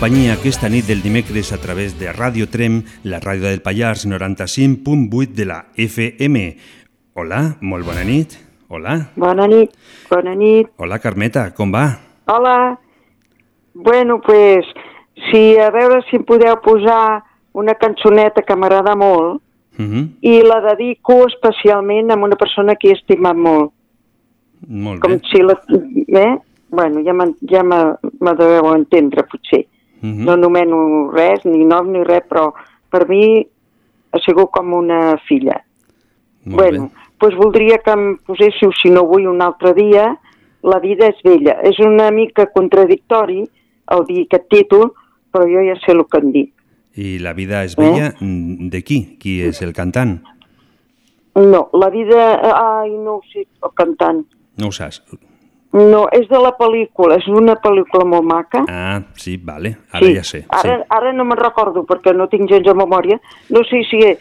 Companyia 0.01 0.33
aquesta 0.33 0.65
nit 0.65 0.87
del 0.89 1.03
dimecres 1.05 1.51
a 1.53 1.59
través 1.61 1.91
de 1.99 2.09
Ràdio 2.09 2.47
Trem, 2.49 2.79
la 3.05 3.19
ràdio 3.21 3.43
del 3.45 3.59
Pallars 3.61 4.07
95.8 4.09 5.35
de 5.37 5.45
la 5.45 5.59
FM. 5.77 6.39
Hola, 7.13 7.41
molt 7.61 7.85
bona 7.85 8.01
nit. 8.01 8.33
Hola. 8.73 8.95
Bona 9.13 9.45
nit, 9.45 9.75
bona 10.09 10.33
nit. 10.33 10.71
Hola, 10.81 10.97
Carmeta, 10.97 11.43
com 11.53 11.69
va? 11.69 11.83
Hola. 12.33 12.79
Bueno, 13.75 14.17
pues, 14.25 14.65
si 15.29 15.59
a 15.61 15.69
veure 15.69 16.01
si 16.09 16.17
em 16.17 16.25
podeu 16.25 16.57
posar 16.65 17.21
una 17.53 17.75
cançoneta 17.77 18.41
que 18.41 18.57
m'agrada 18.57 18.95
molt 18.97 19.37
Uh 19.77 19.85
-huh. 19.85 20.07
i 20.21 20.41
la 20.41 20.61
dedico 20.61 21.27
especialment 21.27 22.11
a 22.11 22.15
una 22.15 22.35
persona 22.35 22.75
que 22.75 22.89
he 22.89 22.93
estimat 22.93 23.35
molt. 23.35 23.71
Molt 24.67 24.99
Com 24.99 25.11
bé. 25.11 25.21
si 25.31 25.41
la... 25.41 25.61
Eh? 26.07 26.37
Bueno, 26.69 27.01
ja 27.05 27.13
me, 27.13 27.33
ja 27.49 27.63
me, 27.63 27.95
me 28.19 28.33
deveu 28.35 28.73
entendre, 28.75 29.23
potser. 29.23 29.67
Uh 30.01 30.07
-huh. 30.09 30.25
No 30.25 30.35
nomeno 30.35 31.11
res, 31.11 31.45
ni 31.45 31.65
nom 31.65 31.91
ni 31.91 32.03
res, 32.03 32.23
però 32.29 32.51
per 32.89 33.07
mi 33.09 33.45
ha 34.11 34.19
sigut 34.19 34.49
com 34.51 34.73
una 34.73 35.17
filla. 35.27 35.63
Molt 36.45 36.61
bueno, 36.61 36.83
bé. 36.83 36.89
doncs 37.19 37.35
voldria 37.35 37.77
que 37.77 37.91
em 37.91 38.17
poséssiu, 38.17 38.71
si 38.71 38.89
no 38.89 39.05
vull 39.05 39.27
un 39.27 39.41
altre 39.41 39.73
dia, 39.73 40.17
La 40.63 40.79
vida 40.79 41.09
és 41.09 41.21
bella. 41.25 41.57
És 41.65 41.79
una 41.81 42.11
mica 42.13 42.45
contradictori 42.53 43.41
el 43.95 44.03
dir 44.07 44.25
aquest 44.27 44.47
títol, 44.53 44.91
però 45.33 45.47
jo 45.49 45.63
ja 45.65 45.77
sé 45.81 45.95
el 45.95 46.03
que 46.05 46.21
em 46.21 46.31
dic. 46.35 46.51
I 47.01 47.17
la 47.23 47.33
vida 47.33 47.61
Eh? 47.61 47.65
és 47.65 47.75
bella, 47.75 48.13
mm, 48.19 48.69
de 48.69 48.83
qui? 48.83 49.17
Qui 49.17 49.41
és 49.41 49.61
el 49.61 49.73
cantant? 49.73 50.19
No, 51.35 51.69
la 51.73 51.89
vida... 51.89 52.21
Ai, 52.43 52.91
no 52.91 53.15
ho 53.15 53.21
sé, 53.31 53.47
el 53.63 53.71
cantant. 53.73 54.25
No 54.57 54.67
ho 54.67 54.71
saps. 54.71 55.01
No, 55.73 56.07
és 56.11 56.27
de 56.27 56.39
la 56.43 56.51
pel·lícula, 56.59 57.15
és 57.21 57.27
una 57.31 57.55
pel·lícula 57.63 58.03
molt 58.03 58.25
maca. 58.27 58.65
Ah, 58.67 59.01
sí, 59.15 59.37
vale, 59.37 59.77
ara 59.93 60.09
ja 60.17 60.23
sé. 60.23 60.45
Ara, 60.49 60.77
Sí. 60.81 60.83
ara 60.89 61.13
no 61.13 61.23
me'n 61.23 61.37
recordo 61.39 61.85
perquè 61.87 62.13
no 62.13 62.27
tinc 62.27 62.49
gens 62.49 62.65
de 62.65 62.73
memòria. 62.75 63.19
No 63.49 63.63
sé 63.63 63.79
si... 63.89 63.97
És... 64.03 64.17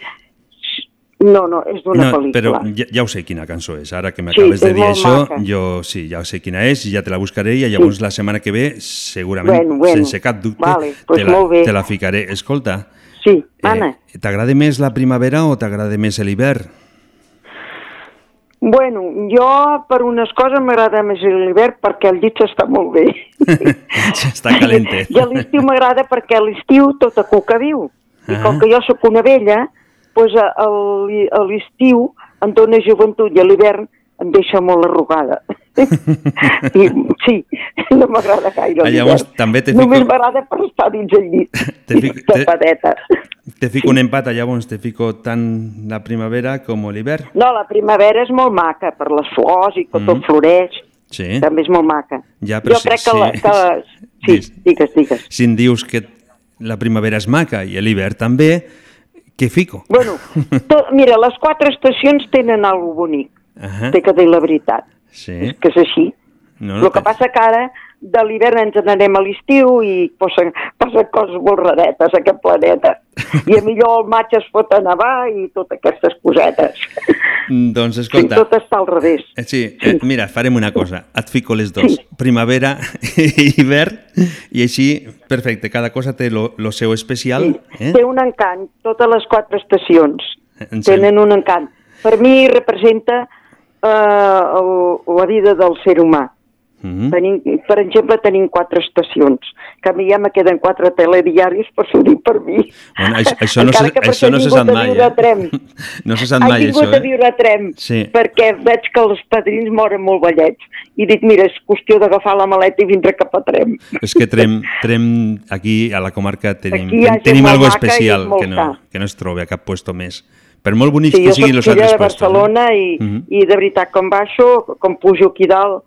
No, 1.21 1.42
no, 1.49 1.59
és 1.69 1.83
d'una 1.85 2.07
No, 2.07 2.16
pel·lícula. 2.16 2.33
però 2.62 2.75
ja, 2.78 2.87
ja 2.95 3.02
ho 3.02 3.09
sé 3.11 3.25
quina 3.28 3.45
cançó 3.47 3.75
és. 3.76 3.90
Ara 3.92 4.12
que 4.12 4.23
m'acabes 4.23 4.61
Sí, 4.61 4.66
de 4.66 4.73
dir 4.75 4.85
això, 4.85 5.11
maca. 5.28 5.37
jo 5.45 5.83
sí, 5.85 6.07
ja 6.09 6.23
sé 6.25 6.40
quina 6.40 6.62
és, 6.64 6.85
ja 6.90 7.02
te 7.02 7.11
la 7.11 7.19
buscaré 7.19 7.57
i 7.59 7.66
llavors 7.69 8.00
la 8.00 8.11
setmana 8.11 8.40
que 8.40 8.52
ve, 8.52 8.80
segurament, 8.80 9.66
Bueno, 9.66 9.76
bueno. 9.76 9.97
sense 9.97 10.21
cap 10.21 10.40
dubte, 10.40 10.62
Vale, 10.64 10.95
pues 11.07 11.19
te, 11.19 11.25
la, 11.30 11.49
te 11.64 11.73
la 11.75 11.85
ficaré. 11.85 12.23
Escolta, 12.33 12.88
Sí, 13.23 13.45
Anna. 13.62 13.99
eh, 14.14 14.19
t'agrada 14.19 14.54
més 14.54 14.78
la 14.80 14.95
primavera 14.95 15.45
o 15.45 15.59
t'agrada 15.59 15.99
més 15.99 16.19
l'hivern? 16.25 16.71
Bueno, 18.61 19.00
jo 19.33 19.47
per 19.88 20.02
unes 20.05 20.29
coses 20.37 20.61
m'agrada 20.61 21.00
més 21.02 21.23
l'hivern 21.25 21.79
perquè 21.81 22.11
el 22.11 22.19
llit 22.21 22.43
està 22.45 22.67
molt 22.69 22.93
bé. 22.93 23.07
Està 24.31 24.52
calentet. 24.61 25.09
I 25.09 25.21
a 25.23 25.25
l'estiu 25.31 25.62
m'agrada 25.64 26.05
perquè 26.11 26.37
a 26.37 26.43
l'estiu 26.45 26.93
tota 27.00 27.25
cuca 27.25 27.57
viu. 27.59 27.87
I 28.29 28.37
Ah. 28.37 28.43
com 28.45 28.59
que 28.61 28.69
jo 28.69 28.83
sóc 28.85 29.02
una 29.09 29.23
vella, 29.25 29.62
doncs 30.14 30.37
a 30.37 30.67
l'estiu 31.49 32.11
em 32.45 32.52
dóna 32.52 32.83
joventut 32.85 33.33
i 33.35 33.40
a 33.40 33.45
l'hivern 33.49 33.88
em 34.21 34.31
deixa 34.35 34.61
molt 34.61 34.85
arrugada. 34.85 35.41
I, 35.81 36.89
sí, 37.25 37.37
no 37.95 38.07
m'agrada 38.11 38.50
gaire 38.55 38.83
Ah, 38.85 38.91
llavors 38.93 39.23
també 39.39 39.62
te 39.65 39.73
Només 39.73 40.00
fico- 40.03 40.09
m'agrada 40.11 40.43
per 40.50 40.59
estar 40.67 40.91
dins 40.93 41.12
el 41.17 41.29
llit. 41.31 41.61
Te 41.89 42.00
fico- 42.03 42.21
te- 42.27 42.45
Tapadeta. 42.45 42.95
Te 43.59 43.71
fico 43.71 43.91
un 43.91 43.99
empat, 43.99 44.29
llavors 44.37 44.67
te 44.69 44.79
fico 44.79 45.15
tant 45.25 45.89
la 45.91 46.03
primavera 46.05 46.59
com 46.62 46.85
l'hivern? 46.93 47.31
No, 47.35 47.49
la 47.57 47.65
primavera 47.69 48.23
és 48.23 48.31
molt 48.31 48.53
maca 48.55 48.93
per 48.99 49.09
les 49.11 49.31
flors 49.35 49.77
i 49.77 49.87
que 49.87 49.99
Mm. 49.99 50.07
tot 50.07 50.25
floreix. 50.27 50.77
Sí. 51.11 51.41
També 51.43 51.62
és 51.62 51.69
molt 51.73 51.85
maca. 51.89 52.21
Ja, 52.47 52.61
però 52.62 52.77
jo 52.77 52.81
si- 52.85 52.89
crec 52.89 53.00
que... 53.05 53.17
La, 53.19 53.33
si- 53.33 53.41
que 53.41 53.50
sí, 54.27 54.37
Dis. 54.37 54.53
digues, 54.65 54.95
digues. 54.95 55.27
Si 55.29 55.45
em 55.45 55.57
dius 55.57 55.83
que 55.85 56.05
la 56.61 56.77
primavera 56.79 57.17
és 57.17 57.27
maca 57.27 57.65
i 57.65 57.81
l'hivern 57.81 58.15
també, 58.21 58.67
què 59.41 59.49
fico? 59.50 59.83
Bueno, 59.89 60.19
to, 60.69 60.85
mira, 60.93 61.17
les 61.19 61.35
quatre 61.41 61.73
estacions 61.73 62.29
tenen 62.31 62.65
alguna 62.69 62.95
bonic, 62.95 63.31
Ahà. 63.61 63.90
té 63.93 64.02
que 64.02 64.12
dir 64.17 64.26
la 64.29 64.40
veritat. 64.40 64.85
Sí, 65.11 65.33
És 65.50 65.55
que 65.61 65.69
és 65.69 65.76
així. 65.76 66.12
No, 66.61 66.76
No, 66.79 66.87
el 66.87 66.93
que 66.93 67.00
passa 67.00 67.29
que 67.33 67.40
ara 67.40 67.71
de 68.00 68.23
l'hivern 68.25 68.59
ens 68.61 68.75
n'anem 68.85 69.14
a 69.17 69.21
l'estiu 69.25 69.79
i 69.83 70.11
passen, 70.21 70.50
passen 70.76 71.07
coses 71.12 71.40
molt 71.40 71.61
raretes 71.61 72.12
a 72.12 72.19
aquest 72.21 72.40
planeta. 72.43 72.99
I 73.49 73.57
a 73.59 73.62
millor 73.64 74.02
el 74.02 74.09
maig 74.12 74.33
es 74.37 74.45
pot 74.52 74.69
a 74.76 74.81
nevar 74.85 75.29
i 75.33 75.49
totes 75.57 75.79
aquestes 75.79 76.19
cosetes. 76.23 76.76
Doncs 77.49 77.97
Sí, 77.97 78.05
escolta, 78.05 78.37
tot 78.37 78.52
està 78.61 78.79
al 78.79 78.87
revés. 78.87 79.25
eh, 79.37 79.43
sí, 79.43 79.62
eh, 79.81 79.99
mira, 80.02 80.29
farem 80.29 80.55
una 80.57 80.71
cosa, 80.73 81.07
et 81.17 81.29
fico 81.29 81.55
les 81.55 81.73
dos, 81.73 81.99
primavera 82.17 82.76
i 83.17 83.55
hivern, 83.61 83.97
i 84.52 84.62
així, 84.62 85.07
perfecte, 85.29 85.71
cada 85.71 85.90
cosa 85.93 86.14
té 86.17 86.31
lo, 86.31 86.55
lo 86.59 86.73
seu 86.73 86.93
especial. 86.93 87.61
Eh? 87.81 87.93
Té 87.97 88.05
un 88.05 88.21
encant, 88.21 88.69
totes 88.83 89.09
les 89.09 89.26
quatre 89.33 89.59
estacions 89.59 90.37
tenen 90.85 91.19
un 91.19 91.33
encant. 91.33 91.71
Per 92.02 92.19
mi 92.21 92.49
representa 92.49 93.26
eh, 93.83 94.43
el, 94.61 95.17
la 95.17 95.27
vida 95.27 95.55
del 95.55 95.77
ser 95.85 96.01
humà. 96.01 96.31
Mhm. 96.83 97.11
Tenim, 97.13 97.35
per 97.69 97.79
exemple, 97.83 98.17
tenim 98.25 98.47
quatre 98.49 98.81
estacions, 98.81 99.41
que 99.83 99.91
a 99.91 99.93
mi 99.93 100.07
ja 100.09 100.17
me 100.19 100.31
queden 100.33 100.57
quatre 100.59 100.91
telediaris, 100.97 101.67
per 101.77 101.85
s'ho 101.91 102.01
dir 102.03 102.17
per 102.25 102.41
mi. 102.41 102.71
Bueno, 102.97 103.19
això, 103.19 103.35
això, 103.37 103.65
no 103.67 103.73
se, 103.75 103.91
això 103.93 104.31
no 104.31 104.39
he 104.39 104.49
se 104.49 104.59
a 104.59 104.65
mai, 104.65 104.99
a 104.99 105.11
Trem. 105.15 105.43
eh? 105.45 105.61
No 106.09 106.17
se 106.17 106.27
sap 106.31 106.41
mai, 106.41 106.65
vingut 106.65 106.83
això, 106.87 106.95
a 106.95 106.97
eh? 106.97 107.01
viure 107.05 107.27
a 107.29 107.37
Trem, 107.37 107.73
Sí. 107.77 108.07
perquè 108.15 108.55
veig 108.65 108.89
que 108.95 109.01
els 109.05 109.21
padrins 109.29 109.69
moren 109.71 110.01
molt 110.01 110.25
vellets. 110.25 110.65
I 110.97 111.05
dic, 111.05 111.21
mira, 111.23 111.45
és 111.45 111.61
qüestió 111.69 111.99
d'agafar 112.01 112.35
la 112.39 112.47
maleta 112.49 112.83
i 112.83 112.89
vindre 112.89 113.13
cap 113.13 113.35
a 113.37 113.43
Trem. 113.45 113.77
És 114.01 114.15
que 114.17 114.27
Trem, 114.27 114.63
Trem 114.81 115.05
aquí 115.51 115.93
a 115.93 116.01
la 116.01 116.13
comarca 116.17 116.55
tenim, 116.59 116.89
Aquí 117.13 117.25
tenim 117.29 117.47
algo 117.47 117.67
especial 117.69 118.25
que 118.41 118.47
no, 118.47 118.79
que 118.91 118.99
no 118.99 119.05
es 119.05 119.17
troba 119.17 119.43
a 119.43 119.47
cap 119.47 119.67
puesto 119.69 119.93
més. 119.93 120.25
Per 120.62 120.75
molt 120.75 120.93
bonics 120.93 121.17
Sí, 121.17 121.25
que 121.25 121.33
siguin 121.33 121.57
els 121.57 121.69
altres 121.69 121.93
de. 121.93 121.97
Barcelona 121.99 122.67
eh? 122.75 122.79
i, 122.79 122.99
Mhm. 123.00 123.23
i 123.31 123.47
de 123.47 123.57
veritat, 123.57 123.90
quan 123.90 124.11
baixo, 124.11 124.76
com 124.79 124.97
pujo 124.99 125.29
aquí 125.31 125.47
dalt, 125.47 125.85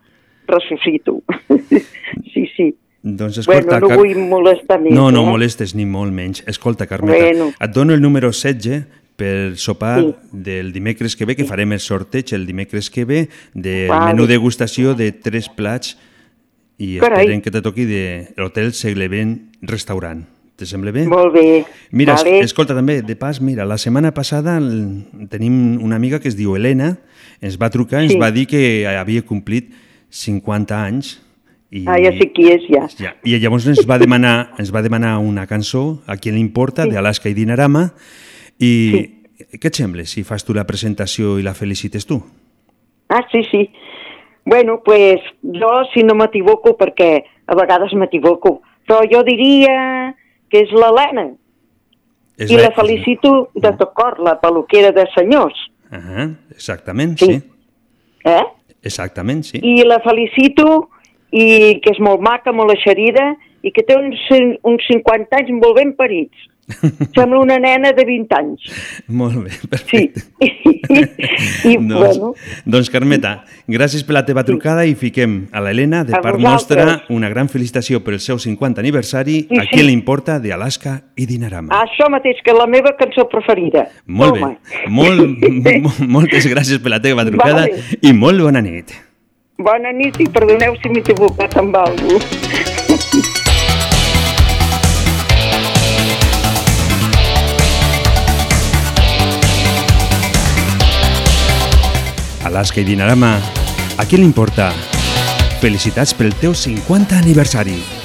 ressuscito. 0.47 1.21
sí, 2.33 2.47
sí. 2.55 2.75
Doncs 3.03 3.37
escolta, 3.39 3.79
bueno, 3.79 3.87
no 3.89 3.97
vull 3.99 4.15
molestar 4.17 4.79
més. 4.81 4.93
No, 4.95 5.11
no 5.11 5.23
eh? 5.23 5.29
molestes 5.29 5.75
ni 5.75 5.85
molt 5.85 6.13
menys. 6.13 6.43
Escolta, 6.47 6.87
Carmeta, 6.87 7.17
Bueno. 7.19 7.51
et 7.59 7.71
dono 7.71 7.93
el 7.93 8.01
número 8.01 8.31
16 8.31 8.85
per 9.15 9.57
sopar 9.57 9.99
Sí. 10.01 10.15
del 10.31 10.71
dimecres 10.73 11.15
que 11.15 11.25
ve, 11.25 11.35
que 11.35 11.43
farem 11.45 11.73
el 11.73 11.79
sorteig 11.79 12.33
el 12.33 12.45
dimecres 12.47 12.89
que 12.89 13.05
ve 13.05 13.29
del 13.53 13.89
Vale. 13.89 14.13
menú 14.13 14.25
degustació 14.25 14.95
de 14.95 15.11
tres 15.11 15.49
plats 15.49 15.97
i 16.79 16.97
Carai. 16.97 17.25
esperem 17.25 17.41
que 17.41 17.51
te 17.51 17.61
toqui 17.61 17.85
de 17.85 18.33
l'hotel 18.37 18.73
Seglevent 18.73 19.51
Restaurant. 19.61 20.25
Te 20.55 20.65
sembla 20.69 20.91
bé? 20.91 21.07
Molt 21.07 21.33
bé. 21.33 21.65
Mira, 21.91 22.13
vale. 22.15 22.39
es- 22.39 22.45
escolta 22.45 22.75
també, 22.75 23.01
de 23.01 23.15
pas, 23.15 23.41
mira, 23.41 23.65
la 23.65 23.77
setmana 23.77 24.13
passada 24.13 24.57
el- 24.57 25.03
tenim 25.29 25.81
una 25.81 25.95
amiga 25.95 26.19
que 26.19 26.27
es 26.27 26.37
diu 26.37 26.55
Helena, 26.55 26.99
ens 27.41 27.57
va 27.57 27.69
trucar, 27.71 28.03
ens 28.03 28.13
Sí. 28.13 28.19
va 28.19 28.31
dir 28.31 28.45
que 28.47 28.85
havia 28.87 29.23
complit 29.23 29.71
50 30.09 30.83
anys 30.85 31.21
i, 31.71 31.85
Ah, 31.87 31.97
ja 31.97 32.11
sé 32.11 32.31
qui 32.31 32.51
és, 32.51 32.61
ja. 32.69 32.87
ja, 32.99 33.15
I 33.23 33.39
llavors 33.39 33.65
ens 33.67 33.81
va 33.89 33.97
demanar, 33.97 34.51
ens 34.59 34.71
va 34.73 34.83
demanar 34.83 35.17
una 35.17 35.47
cançó, 35.47 36.03
a 36.05 36.17
qui 36.17 36.31
li 36.31 36.39
importa, 36.39 36.83
Sí. 36.83 36.91
d'Alaska 36.91 37.29
i 37.29 37.33
Dinarama, 37.33 37.93
i 38.59 39.09
què 39.57 39.65
et 39.67 39.75
sembla 39.75 40.05
si 40.05 40.23
fas 40.23 40.45
tu 40.45 40.53
la 40.53 40.65
presentació 40.67 41.39
i 41.39 41.43
la 41.43 41.55
felicites 41.55 42.05
tu? 42.05 42.21
Ah, 43.09 43.25
sí, 43.31 43.41
sí. 43.49 43.69
Bueno, 44.45 44.81
pues 44.85 45.19
jo, 45.41 45.69
si 45.93 46.03
no 46.03 46.13
m'equivoco, 46.13 46.77
perquè 46.77 47.23
a 47.47 47.55
vegades 47.55 47.93
m'equivoco, 47.93 48.61
però 48.87 49.01
jo 49.11 49.23
diria 49.23 50.13
que 50.53 50.61
és 50.61 50.71
l'Helena. 50.77 51.31
I 52.37 52.57
la 52.57 52.69
felicito 52.73 53.49
de 53.57 53.71
tot 53.77 53.93
cor, 53.97 54.19
la 54.21 54.35
peluquera 54.41 54.91
de 54.93 55.05
senyors. 55.13 55.57
Ah, 55.93 56.27
exactament, 56.53 57.17
Sí. 57.17 57.25
sí. 57.25 57.41
Eh? 58.25 58.43
Exactament, 58.83 59.43
sí. 59.45 59.59
I 59.63 59.83
la 59.85 59.99
felicito 60.05 60.89
i 61.31 61.79
que 61.81 61.93
és 61.93 61.99
molt 62.03 62.21
maca, 62.21 62.53
molt 62.53 62.73
eixerida 62.75 63.31
i 63.63 63.71
que 63.71 63.83
té 63.87 63.95
uns, 63.97 64.19
uns 64.63 64.83
50 64.91 65.37
anys 65.39 65.53
molt 65.59 65.75
ben 65.79 65.93
parits. 65.95 66.49
Sembla 67.15 67.41
una 67.43 67.57
nena 67.59 67.89
de 67.91 68.05
20 68.07 68.35
anys. 68.37 68.61
Molt 69.11 69.35
bé, 69.43 69.49
Sí. 69.51 69.67
perfecte. 69.67 70.21
I, 70.39 71.75
doncs, 71.77 71.93
bueno, 71.99 72.29
doncs, 72.65 72.89
Carmeta, 72.89 73.33
gràcies 73.67 74.03
per 74.07 74.15
la 74.15 74.21
teva 74.25 74.45
trucada 74.47 74.85
i 74.87 74.95
fiquem 74.95 75.49
a 75.51 75.59
l'Helena, 75.63 76.05
de 76.07 76.15
A 76.15 76.21
part 76.23 76.39
vosaltres. 76.39 76.85
nostra, 76.85 77.15
una 77.15 77.27
gran 77.29 77.49
felicitació 77.51 77.99
per 78.03 78.13
el 78.15 78.21
seu 78.23 78.39
50 78.39 78.79
aniversari. 78.79 79.41
Sí, 79.49 79.59
a 79.59 79.65
qui 79.67 79.79
sí. 79.81 79.87
li 79.89 79.91
importa 79.95 80.39
de 80.39 80.53
Alaska 80.55 81.01
i 81.19 81.25
Dinarama. 81.27 81.81
això 81.83 82.07
mateix 82.09 82.39
que 82.45 82.53
la 82.55 82.65
meva 82.67 82.95
cançó 82.99 83.27
preferida. 83.27 83.89
Molt 84.07 84.35
bé. 84.39 84.43
Home. 84.43 84.57
Molt, 84.87 85.83
mo- 85.83 86.07
moltes 86.07 86.47
gràcies 86.47 86.79
per 86.79 86.91
la 86.95 87.01
teva 87.03 87.25
trucada 87.27 87.67
Vale. 87.67 87.99
i 88.01 88.13
molt 88.13 88.39
bona 88.39 88.61
nit. 88.63 88.91
Bona 89.59 89.91
nit 89.91 90.15
i 90.19 90.29
perdoneu 90.31 90.75
si 90.81 90.89
m'he 90.89 91.03
equivocat 91.03 91.57
amb 91.59 91.75
algú. 91.75 92.19
Alaska 102.53 102.81
i 102.81 102.83
Dinarama, 102.85 103.31
a 103.97 104.05
qui 104.05 104.19
li 104.19 104.27
importa? 104.27 104.67
Felicitats 105.57 106.13
pel 106.13 106.35
teu 106.37 106.53
50 106.53 107.17
aniversari. 107.17 108.02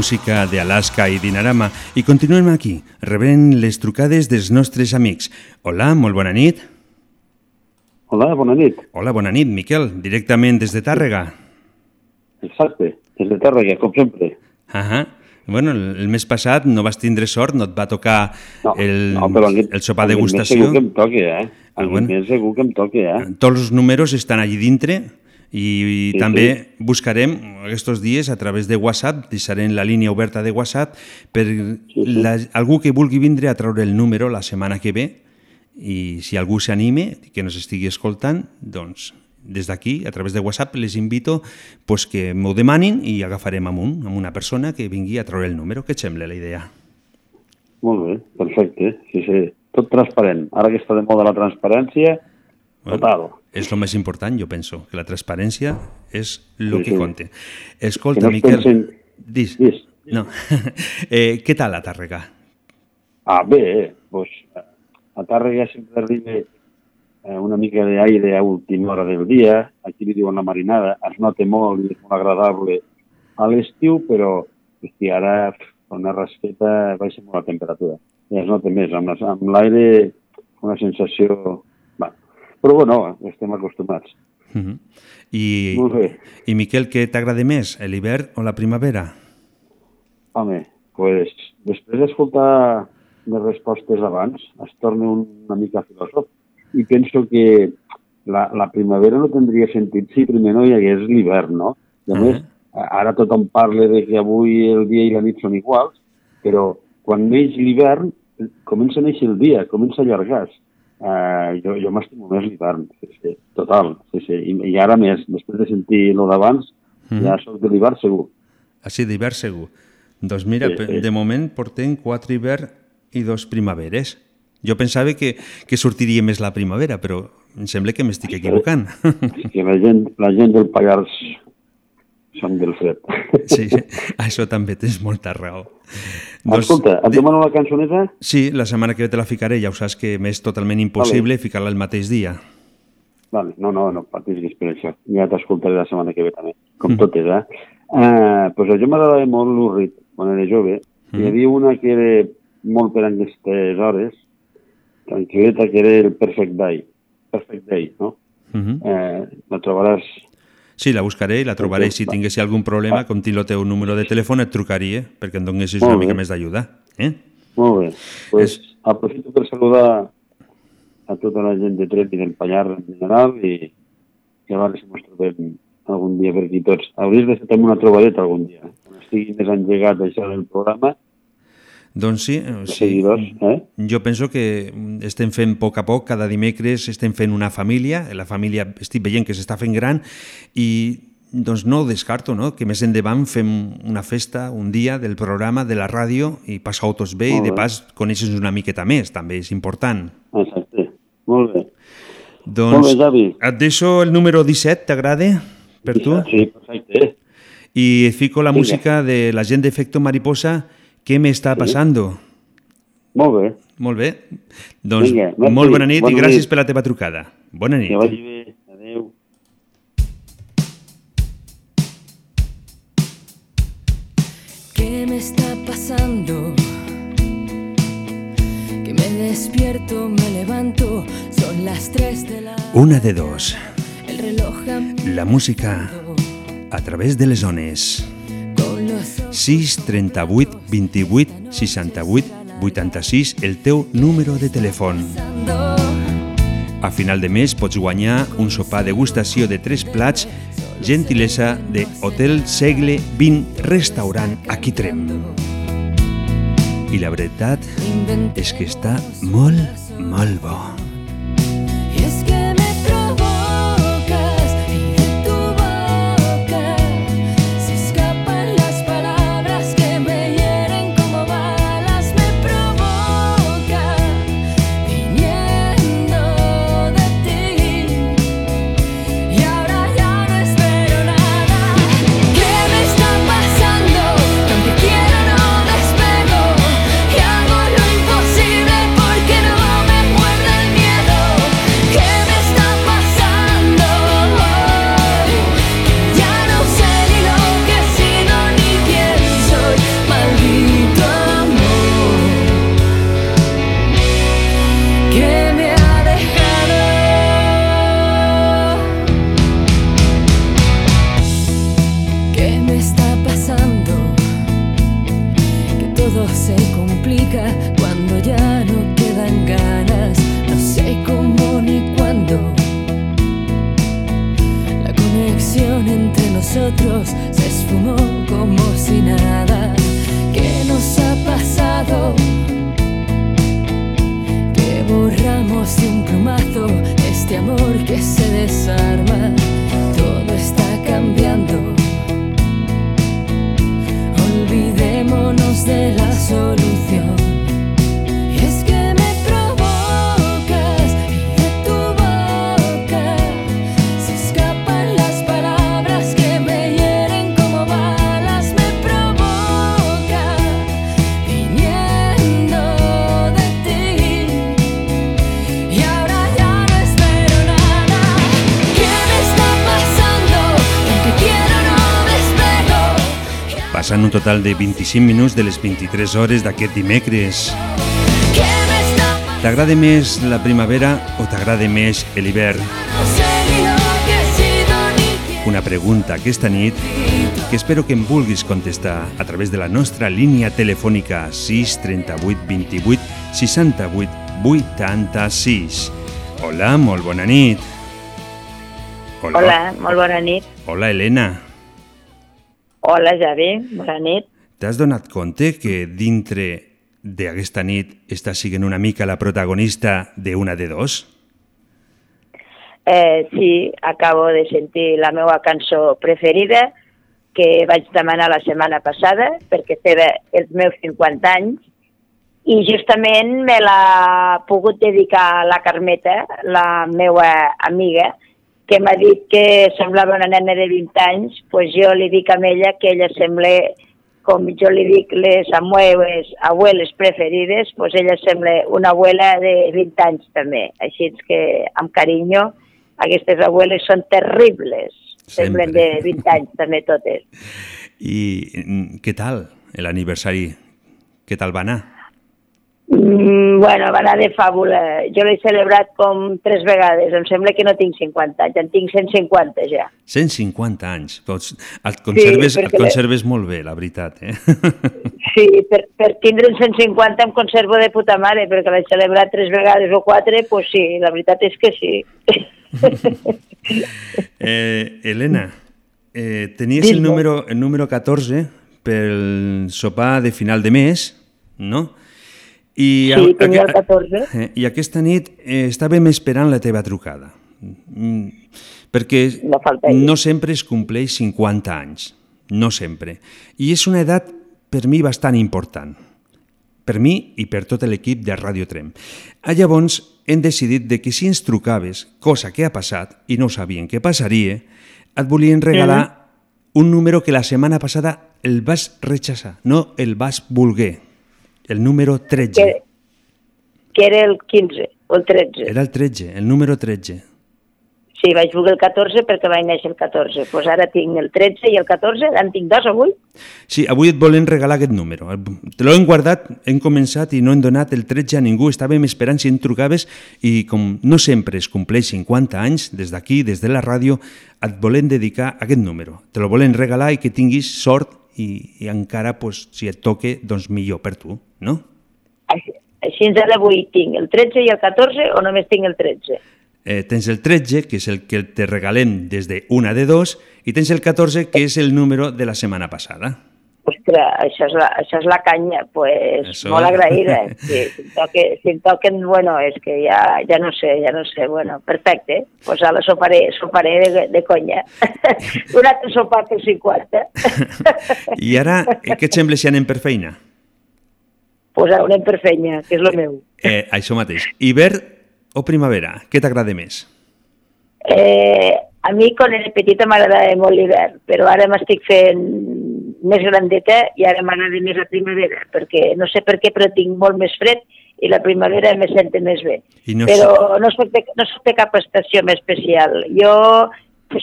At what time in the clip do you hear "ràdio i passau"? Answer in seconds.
195.90-196.94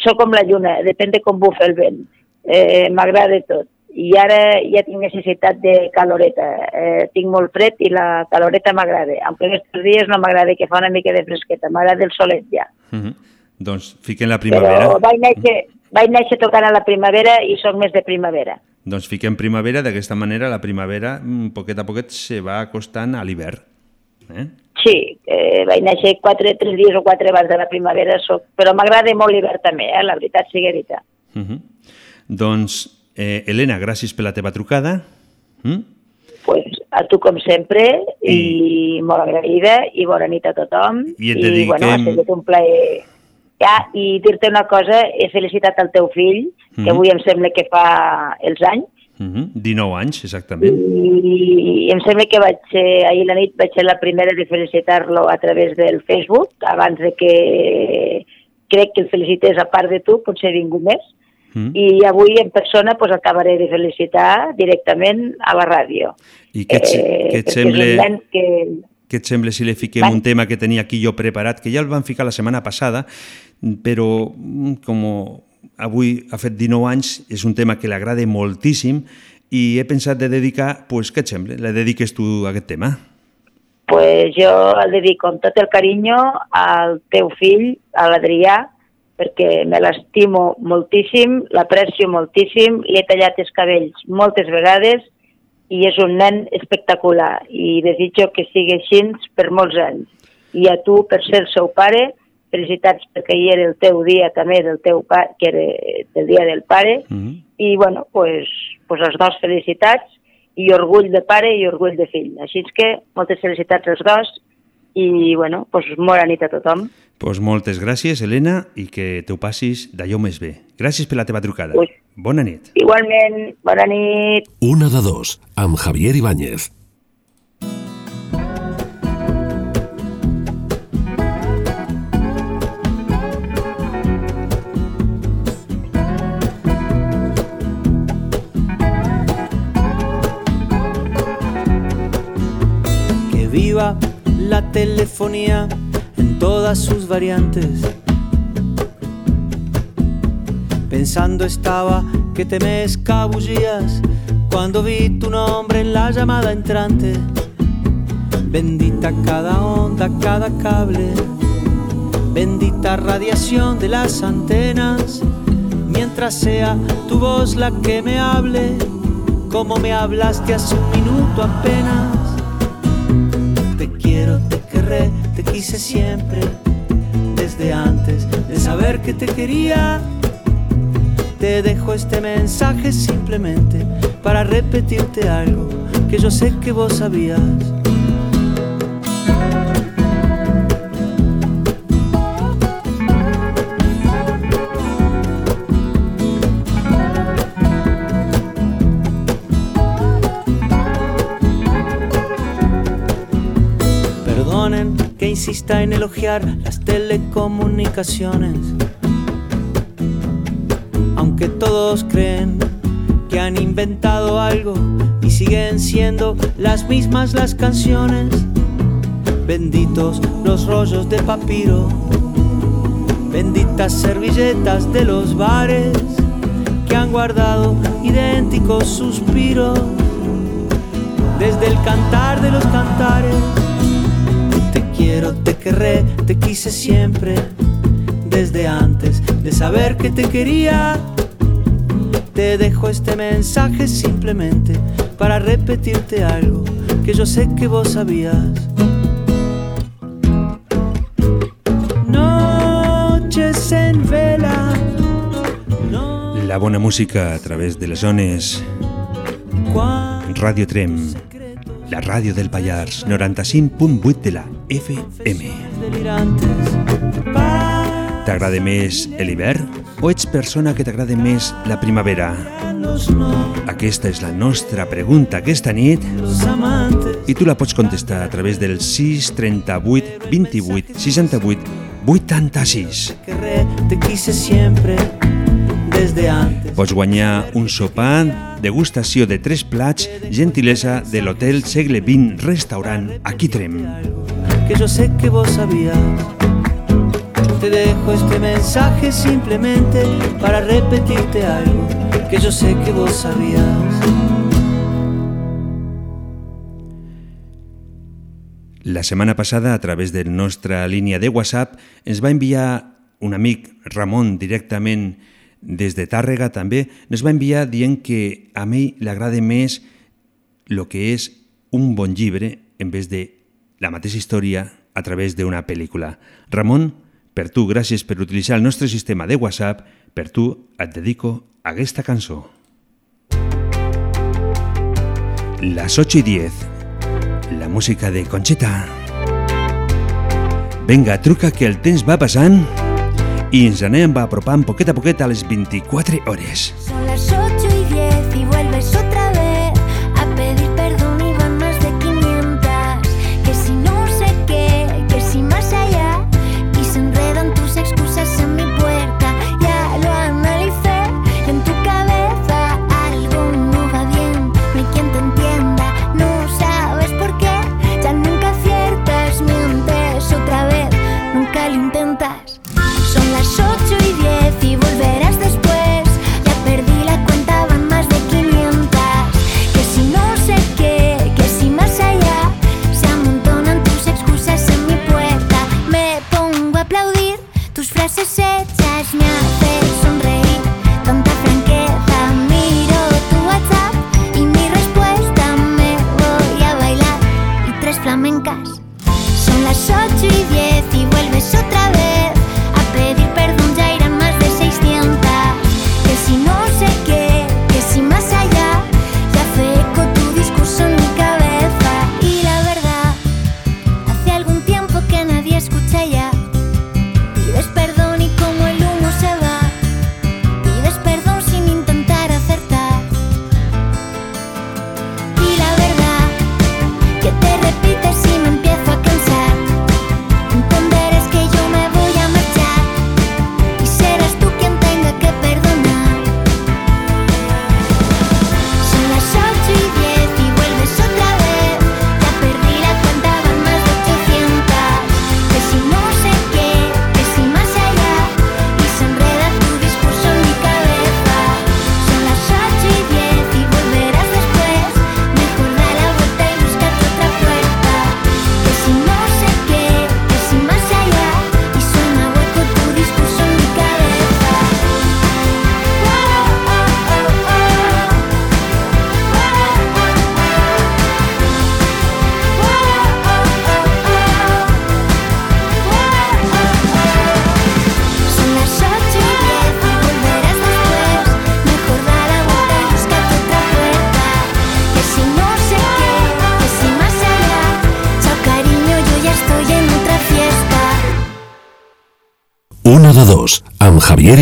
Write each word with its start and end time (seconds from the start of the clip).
sóc 0.01 0.19
com 0.19 0.33
la 0.35 0.43
lluna, 0.47 0.79
depèn 0.85 1.13
de 1.13 1.21
com 1.23 1.39
bufa 1.39 1.65
el 1.67 1.75
vent. 1.77 2.01
Eh, 2.47 2.87
M'agrada 2.93 3.39
tot. 3.47 3.69
I 3.97 4.11
ara 4.19 4.59
ja 4.61 4.83
tinc 4.85 5.01
necessitat 5.01 5.61
de 5.61 5.75
caloreta. 5.93 6.47
Eh, 6.69 7.05
tinc 7.15 7.31
molt 7.33 7.53
fred 7.53 7.79
i 7.81 7.89
la 7.93 8.25
caloreta 8.29 8.73
m'agrada. 8.77 9.15
Aunque 9.29 9.47
aquests 9.47 9.81
dies 9.85 10.09
no 10.11 10.19
m'agrada 10.21 10.53
que 10.57 10.67
fa 10.69 10.81
una 10.83 10.91
mica 10.93 11.13
de 11.15 11.23
fresqueta. 11.25 11.71
M'agrada 11.73 12.05
el 12.05 12.13
solet 12.13 12.45
ja. 12.53 12.67
Uh 12.91 12.99
-huh. 12.99 13.15
Doncs 13.57 13.95
fiquem 14.05 14.29
la 14.29 14.37
primavera. 14.37 14.85
Però 14.85 14.99
vaig 15.01 15.17
néixer, 15.21 15.65
vaig 15.95 16.11
néixer 16.13 16.37
tocant 16.41 16.67
a 16.67 16.73
la 16.73 16.83
primavera 16.87 17.39
i 17.43 17.57
sóc 17.61 17.77
més 17.79 17.93
de 17.93 18.03
primavera. 18.05 18.57
Doncs 18.87 19.07
fiquem 19.11 19.35
primavera, 19.35 19.81
d'aquesta 19.83 20.15
manera 20.15 20.51
la 20.51 20.61
primavera, 20.63 21.17
mm, 21.19 21.51
poquet 21.55 21.79
a 21.79 21.85
poquet, 21.85 22.11
se 22.11 22.39
va 22.41 22.61
acostant 22.61 23.15
a 23.15 23.23
l'hivern. 23.23 23.59
Eh? 24.27 24.45
Sí, 24.83 24.95
eh, 25.25 25.65
vaig 25.67 25.83
néixer 25.83 26.17
quatre, 26.21 26.55
tres 26.59 26.77
dies 26.77 26.95
o 26.95 27.03
quatre 27.03 27.29
abans 27.29 27.49
de 27.49 27.57
la 27.57 27.67
primavera, 27.67 28.19
soc... 28.23 28.43
però 28.55 28.73
m'agrada 28.75 29.13
molt 29.15 29.33
l'hivern 29.33 29.59
també, 29.63 29.89
eh? 29.91 30.03
la 30.03 30.15
veritat 30.15 30.47
sigui 30.51 30.71
veritat. 30.71 31.03
Uh 31.35 31.41
-huh. 31.41 31.59
Doncs, 32.27 32.87
eh, 33.15 33.43
Helena, 33.47 33.79
gràcies 33.79 34.13
per 34.15 34.23
la 34.23 34.33
teva 34.33 34.51
trucada. 34.51 35.03
Mm? 35.63 35.97
pues, 36.47 36.65
a 36.91 37.03
tu 37.11 37.19
com 37.19 37.35
sempre 37.43 37.83
i, 38.23 39.01
molt 39.03 39.25
agraïda 39.25 39.75
i 39.93 40.07
bona 40.07 40.29
nit 40.31 40.45
a 40.47 40.53
tothom 40.55 41.03
I 41.19 41.33
et 41.33 41.41
i 41.41 41.43
dediquem- 41.43 41.73
bueno, 41.73 41.91
ha 41.91 41.99
sigut 42.05 42.29
un 42.31 42.43
plaer 42.47 43.03
ja, 43.59 43.87
i 43.93 44.19
dir-te 44.23 44.49
una 44.49 44.67
cosa, 44.67 45.01
he 45.17 45.29
felicitat 45.29 45.79
el 45.79 45.91
teu 45.91 46.09
fill 46.13 46.51
que 46.75 46.81
Mhm. 46.81 46.89
avui 46.89 47.09
em 47.09 47.19
sembla 47.19 47.49
que 47.49 47.67
fa 47.71 48.37
els 48.41 48.61
anys 48.61 48.85
Mm 49.19 49.33
-hmm. 49.33 49.45
19 49.55 49.95
anys, 49.97 50.23
exactament. 50.25 50.75
i 50.77 51.89
em 51.91 51.99
sembla 52.01 52.25
que 52.25 52.39
vaig 52.39 52.57
ser, 52.71 53.05
ahir 53.07 53.25
la 53.25 53.33
nit 53.33 53.55
vaig 53.57 53.71
ser 53.73 53.83
la 53.83 53.99
primera 53.99 54.31
de 54.35 54.45
felicitar-lo 54.45 55.27
a 55.27 55.37
través 55.37 55.75
del 55.75 56.01
Facebook 56.03 56.49
abans 56.61 56.99
de 56.99 57.13
que 57.17 58.25
crec 58.69 58.91
que 58.93 59.01
el 59.01 59.09
felicités 59.09 59.57
a 59.57 59.65
part 59.65 59.89
de 59.89 60.01
tu, 60.01 60.21
potser 60.23 60.53
ningú 60.53 60.79
més 60.79 61.01
Mm. 61.53 61.71
i 61.73 62.05
avui 62.05 62.35
en 62.39 62.51
persona 62.51 62.93
pues, 62.99 63.11
acabaré 63.11 63.57
de 63.57 63.67
felicitar 63.67 64.53
directament 64.55 65.33
a 65.39 65.55
la 65.55 65.65
ràdio. 65.65 66.13
I 66.53 66.65
què 66.67 66.75
et, 66.75 66.89
eh, 66.93 67.29
què 67.31 67.39
et 67.39 67.49
sembla... 67.49 68.19
Que, 68.31 68.43
Què 69.07 69.21
et 69.21 69.29
sembla 69.29 69.53
si 69.55 69.63
li 69.63 69.75
fiquem 69.75 70.03
Vale. 70.03 70.17
un 70.19 70.21
tema 70.21 70.47
que 70.47 70.57
tenia 70.59 70.83
aquí 70.83 70.99
jo 71.03 71.15
preparat, 71.15 71.61
que 71.63 71.71
ja 71.71 71.79
el 71.83 71.87
vam 71.91 72.03
ficar 72.03 72.25
la 72.27 72.35
setmana 72.35 72.63
passada, 72.63 73.05
però 73.83 74.31
mm, 74.35 74.79
com 74.85 75.03
avui 75.77 76.27
ha 76.31 76.37
fet 76.41 76.57
19 76.57 76.91
anys, 76.91 77.21
és 77.29 77.45
un 77.47 77.55
tema 77.55 77.77
que 77.79 77.87
li 77.87 77.95
agrada 77.95 78.25
moltíssim 78.27 79.03
i 79.49 79.77
he 79.79 79.85
pensat 79.87 80.19
de 80.19 80.27
dedicar, 80.29 80.87
pues, 80.89 81.13
què 81.13 81.23
et 81.23 81.31
sembla? 81.31 81.55
Le 81.55 81.71
dediques 81.71 82.11
tu 82.13 82.45
a 82.45 82.51
aquest 82.51 82.67
tema? 82.67 82.97
pues 83.87 84.35
jo 84.35 84.51
el 84.83 84.91
dedico 84.91 85.29
amb 85.29 85.39
tot 85.41 85.55
el 85.57 85.69
carinyo 85.71 86.17
al 86.51 86.97
teu 87.13 87.29
fill, 87.39 87.69
a 87.95 88.09
l'Adrià, 88.11 88.57
perquè 89.17 89.63
me 89.65 89.79
l'estimo 89.81 90.57
moltíssim, 90.59 91.39
l'aprecio 91.55 92.09
moltíssim, 92.11 92.81
li 92.83 92.99
he 92.99 93.05
tallat 93.07 93.39
els 93.41 93.53
cabells 93.55 94.03
moltes 94.11 94.51
vegades 94.51 95.07
i 95.69 95.83
és 95.87 95.97
un 96.03 96.15
nen 96.19 96.45
espectacular 96.55 97.41
i 97.49 97.81
desitjo 97.85 98.29
que 98.35 98.47
sigui 98.53 98.77
així 98.77 99.01
per 99.35 99.49
molts 99.51 99.77
anys. 99.77 100.07
I 100.53 100.69
a 100.71 100.77
tu, 100.85 101.01
per 101.09 101.19
ser 101.25 101.43
el 101.43 101.49
seu 101.51 101.67
pare, 101.75 102.13
felicitats 102.51 103.03
perquè 103.13 103.35
ahir 103.35 103.49
era 103.57 103.65
el 103.69 103.75
teu 103.83 103.99
dia 104.07 104.29
també 104.35 104.61
del 104.63 104.79
teu 104.83 105.03
pare, 105.03 105.35
que 105.39 105.49
era 105.51 105.65
el 106.21 106.27
dia 106.27 106.45
del 106.45 106.63
pare, 106.63 107.03
Mm 107.09 107.17
-hmm. 107.17 107.35
i 107.57 107.75
bueno, 107.75 108.07
pues, 108.11 108.47
pues 108.87 109.01
els 109.01 109.17
dos 109.19 109.37
felicitats 109.41 110.05
i 110.55 110.71
orgull 110.73 111.11
de 111.11 111.21
pare 111.21 111.53
i 111.55 111.67
orgull 111.67 111.95
de 111.97 112.07
fill. 112.07 112.39
Així 112.39 112.63
que 112.73 112.99
moltes 113.15 113.39
felicitats 113.39 113.87
als 113.87 113.99
dos 113.99 114.41
i 114.97 115.35
bueno, 115.35 115.67
pues, 115.71 115.85
bona 115.97 116.25
nit 116.25 116.41
a 116.43 116.49
tothom. 116.49 116.87
Pues 117.17 117.39
moltes 117.41 117.79
gràcies, 117.81 118.21
Helena, 118.21 118.67
i 118.77 118.87
que 118.93 119.23
t'ho 119.25 119.39
passis 119.41 119.87
d'allò 119.97 120.19
més 120.21 120.37
bé. 120.41 120.53
Gràcies 120.77 121.09
per 121.09 121.17
la 121.17 121.25
teva 121.25 121.41
trucada. 121.41 121.77
Ui. 121.77 121.89
Bona 122.17 122.45
nit. 122.45 122.71
Igualment, 122.77 123.55
bona 123.65 123.85
nit. 123.89 124.49
Una 124.61 124.89
de 124.93 125.01
dos, 125.05 125.39
amb 125.55 125.77
Javier 125.77 126.15
Ibáñez. 126.17 126.71
que 143.31 143.47
viva 143.47 143.97
la 144.47 144.71
telefonía 144.71 145.67
en 146.15 146.39
todas 146.39 146.79
sus 146.79 147.07
variantes. 147.07 147.81
Pensando 150.89 151.43
estaba 151.43 152.05
que 152.33 152.45
te 152.45 152.57
me 152.59 152.85
escabullías 152.85 154.01
cuando 154.49 154.83
vi 154.83 155.09
tu 155.19 155.29
nombre 155.29 155.81
en 155.81 155.91
la 155.93 156.11
llamada 156.11 156.53
entrante. 156.53 157.13
Bendita 158.45 159.11
cada 159.25 159.61
onda, 159.61 160.09
cada 160.21 160.49
cable, 160.59 161.11
bendita 162.31 162.95
radiación 162.95 163.79
de 163.79 163.89
las 163.89 164.23
antenas, 164.23 165.21
mientras 165.89 166.33
sea 166.33 166.77
tu 167.09 167.19
voz 167.19 167.55
la 167.57 167.71
que 167.81 168.01
me 168.01 168.17
hable, 168.17 168.77
como 169.51 169.75
me 169.75 169.91
hablaste 169.91 170.53
hace 170.53 170.75
un 170.75 170.89
minuto 170.91 171.43
apenas. 171.43 172.16
Quiero, 174.17 174.39
te 174.49 174.59
querré, 174.61 175.11
te 175.35 175.43
quise 175.43 175.77
siempre, 175.77 176.39
desde 177.35 177.71
antes 177.71 178.27
de 178.47 178.59
saber 178.59 178.99
que 178.99 179.13
te 179.13 179.27
quería. 179.27 180.01
Te 181.39 181.61
dejo 181.61 181.93
este 181.93 182.19
mensaje 182.19 182.91
simplemente 182.91 183.85
para 184.23 184.43
repetirte 184.43 185.29
algo 185.29 185.69
que 186.09 186.17
yo 186.17 186.31
sé 186.31 186.51
que 186.59 186.71
vos 186.71 186.93
sabías. 186.93 187.39
Insista 205.27 205.83
en 205.83 205.93
elogiar 205.93 206.45
las 206.63 206.79
telecomunicaciones. 206.79 208.57
Aunque 211.15 211.49
todos 211.49 212.03
creen 212.03 212.59
que 213.29 213.39
han 213.39 213.61
inventado 213.61 214.39
algo 214.39 214.75
y 215.21 215.29
siguen 215.31 215.79
siendo 215.79 216.37
las 216.57 216.87
mismas 216.87 217.33
las 217.33 217.55
canciones. 217.55 218.29
Benditos 219.45 220.21
los 220.43 220.65
rollos 220.65 221.09
de 221.09 221.21
papiro, 221.23 221.89
benditas 223.31 223.93
servilletas 223.93 224.91
de 224.91 225.05
los 225.05 225.35
bares 225.35 225.97
que 226.87 226.95
han 226.95 227.11
guardado 227.11 227.75
idénticos 228.03 228.85
suspiros 228.85 229.79
desde 231.39 231.67
el 231.67 231.81
cantar 231.83 232.41
de 232.41 232.51
los 232.51 232.65
cantares. 232.65 233.35
Quiero, 234.97 235.33
te 235.35 235.55
querré, 235.55 236.03
te 236.25 236.35
quise 236.37 236.71
siempre, 236.71 237.35
desde 238.29 238.67
antes 238.67 239.21
de 239.43 239.51
saber 239.51 239.95
que 239.95 240.09
te 240.09 240.23
quería. 240.27 240.97
Te 242.33 242.57
dejo 242.57 242.89
este 242.89 243.15
mensaje 243.15 243.87
simplemente 243.87 244.73
para 245.17 245.37
repetirte 245.37 246.23
algo 246.23 246.63
que 247.05 247.13
yo 247.13 247.27
sé 247.27 247.47
que 247.55 247.67
vos 247.67 247.89
sabías. 247.89 248.35
Noches 252.07 253.71
en 253.71 254.09
vela. 254.09 254.73
La 256.47 256.57
bona 256.57 256.79
música 256.79 257.35
a 257.35 257.39
través 257.39 257.77
de 257.79 257.87
les 257.87 257.99
zones 257.99 258.63
Radio 260.39 260.67
Trem, 260.67 261.13
la 261.89 261.99
ràdio 261.99 262.33
del 262.33 262.49
Pallars, 262.49 263.05
95.8 263.07 264.21
de 264.21 264.31
la 264.31 264.56
FM. 264.69 265.51
T'agrada 268.27 268.59
més 268.59 269.05
l'hivern 269.15 269.63
o 270.03 270.11
ets 270.11 270.27
persona 270.27 270.73
que 270.75 270.83
t'agrada 270.83 271.15
més 271.15 271.53
la 271.69 271.77
primavera? 271.79 272.33
Aquesta 273.71 274.11
és 274.11 274.19
la 274.23 274.33
nostra 274.35 274.87
pregunta 274.89 275.39
aquesta 275.39 275.71
nit 275.71 276.03
i 277.27 277.35
tu 277.37 277.47
la 277.47 277.55
pots 277.55 277.75
contestar 277.77 278.23
a 278.25 278.29
través 278.33 278.59
del 278.59 278.81
638 278.81 280.27
28 280.31 280.99
68 280.99 281.87
86. 282.07 283.15
Querré, 283.25 283.65
te 283.89 283.99
quise 283.99 284.33
siempre, 284.33 284.95
desde 285.91 286.29
antes. 286.29 286.71
Pots 286.71 286.93
guanyar 286.93 287.51
un 287.53 287.67
sopar, 287.67 288.59
degustació 288.61 289.27
de 289.27 289.39
tres 289.39 289.63
plats, 289.63 290.07
gentilesa 290.31 291.01
de 291.11 291.23
l'hotel 291.23 291.65
Segle 291.67 291.99
XX 291.99 292.43
Restaurant 292.47 293.11
a 293.23 293.35
Quitrem. 293.35 294.16
Que 294.67 294.75
yo 294.75 294.87
sé 294.87 295.09
que 295.17 295.29
vos 295.29 295.49
sabías. 295.49 295.97
Te 297.61 297.69
dejo 297.69 298.11
este 298.11 298.37
mensaje 298.37 299.11
simplemente 299.13 300.03
para 300.41 300.59
repetirte 300.59 301.45
algo 301.45 301.87
que 302.29 302.37
yo 302.37 302.51
sé 302.51 302.75
que 302.83 302.91
vos 302.91 303.15
sabías. 303.15 303.63
La 308.83 309.03
setmana 309.03 309.35
passada, 309.35 309.73
a 309.73 309.79
través 309.79 310.11
de 310.11 310.25
la 310.25 310.31
nostra 310.31 310.87
línia 310.87 311.19
de 311.19 311.29
WhatsApp, 311.29 311.79
ens 312.03 312.23
va 312.23 312.31
enviar 312.31 312.99
un 313.19 313.33
amic, 313.33 313.71
Ramon, 313.85 314.37
directament 314.37 315.15
des 315.61 315.95
de 315.95 316.07
Tàrrega 316.11 316.51
també, 316.51 316.89
ens 317.09 317.23
va 317.23 317.31
enviar 317.31 317.69
dient 317.71 318.01
que 318.03 318.51
a 318.53 318.67
mi 318.67 318.97
li 318.99 319.09
agrada 319.09 319.39
més 319.39 319.79
el 320.67 320.83
que 320.91 321.13
és 321.15 321.31
un 321.71 321.95
bon 321.95 322.15
llibre 322.15 322.57
en 322.79 322.91
vez 322.91 323.07
de 323.07 323.36
la 323.79 323.91
mateixa 323.93 324.17
història 324.17 324.67
a 324.93 325.03
través 325.03 325.35
d'una 325.37 325.65
pel·lícula. 325.67 326.17
Ramon, 326.49 326.91
per 327.33 327.49
tu, 327.53 327.67
gràcies 327.69 328.03
per 328.03 328.17
utilitzar 328.19 328.57
el 328.57 328.65
nostre 328.65 328.87
sistema 328.89 329.27
de 329.27 329.37
WhatsApp 329.37 329.85
Per 330.17 330.31
tu 330.33 330.47
et 330.81 330.89
dedico 330.95 331.43
aquesta 331.61 332.01
cançó. 332.01 332.49
Las 335.61 335.99
8 335.99 336.17
y 336.17 336.21
10. 336.23 336.51
La 337.59 337.69
música 337.69 338.09
de 338.09 338.23
Conchita. 338.25 338.87
Venga, 340.87 341.21
truca 341.21 341.51
que 341.51 341.67
el 341.67 341.77
temps 341.85 342.01
va 342.01 342.17
passant 342.17 342.63
i 343.53 343.67
ens 343.67 343.85
anem 343.85 344.17
apropant 344.17 344.65
poquet 344.65 344.89
a 344.89 344.97
poquet 344.97 345.21
a 345.21 345.29
les 345.29 345.45
24 345.45 346.23
hores. 346.25 346.71
Son 346.81 346.96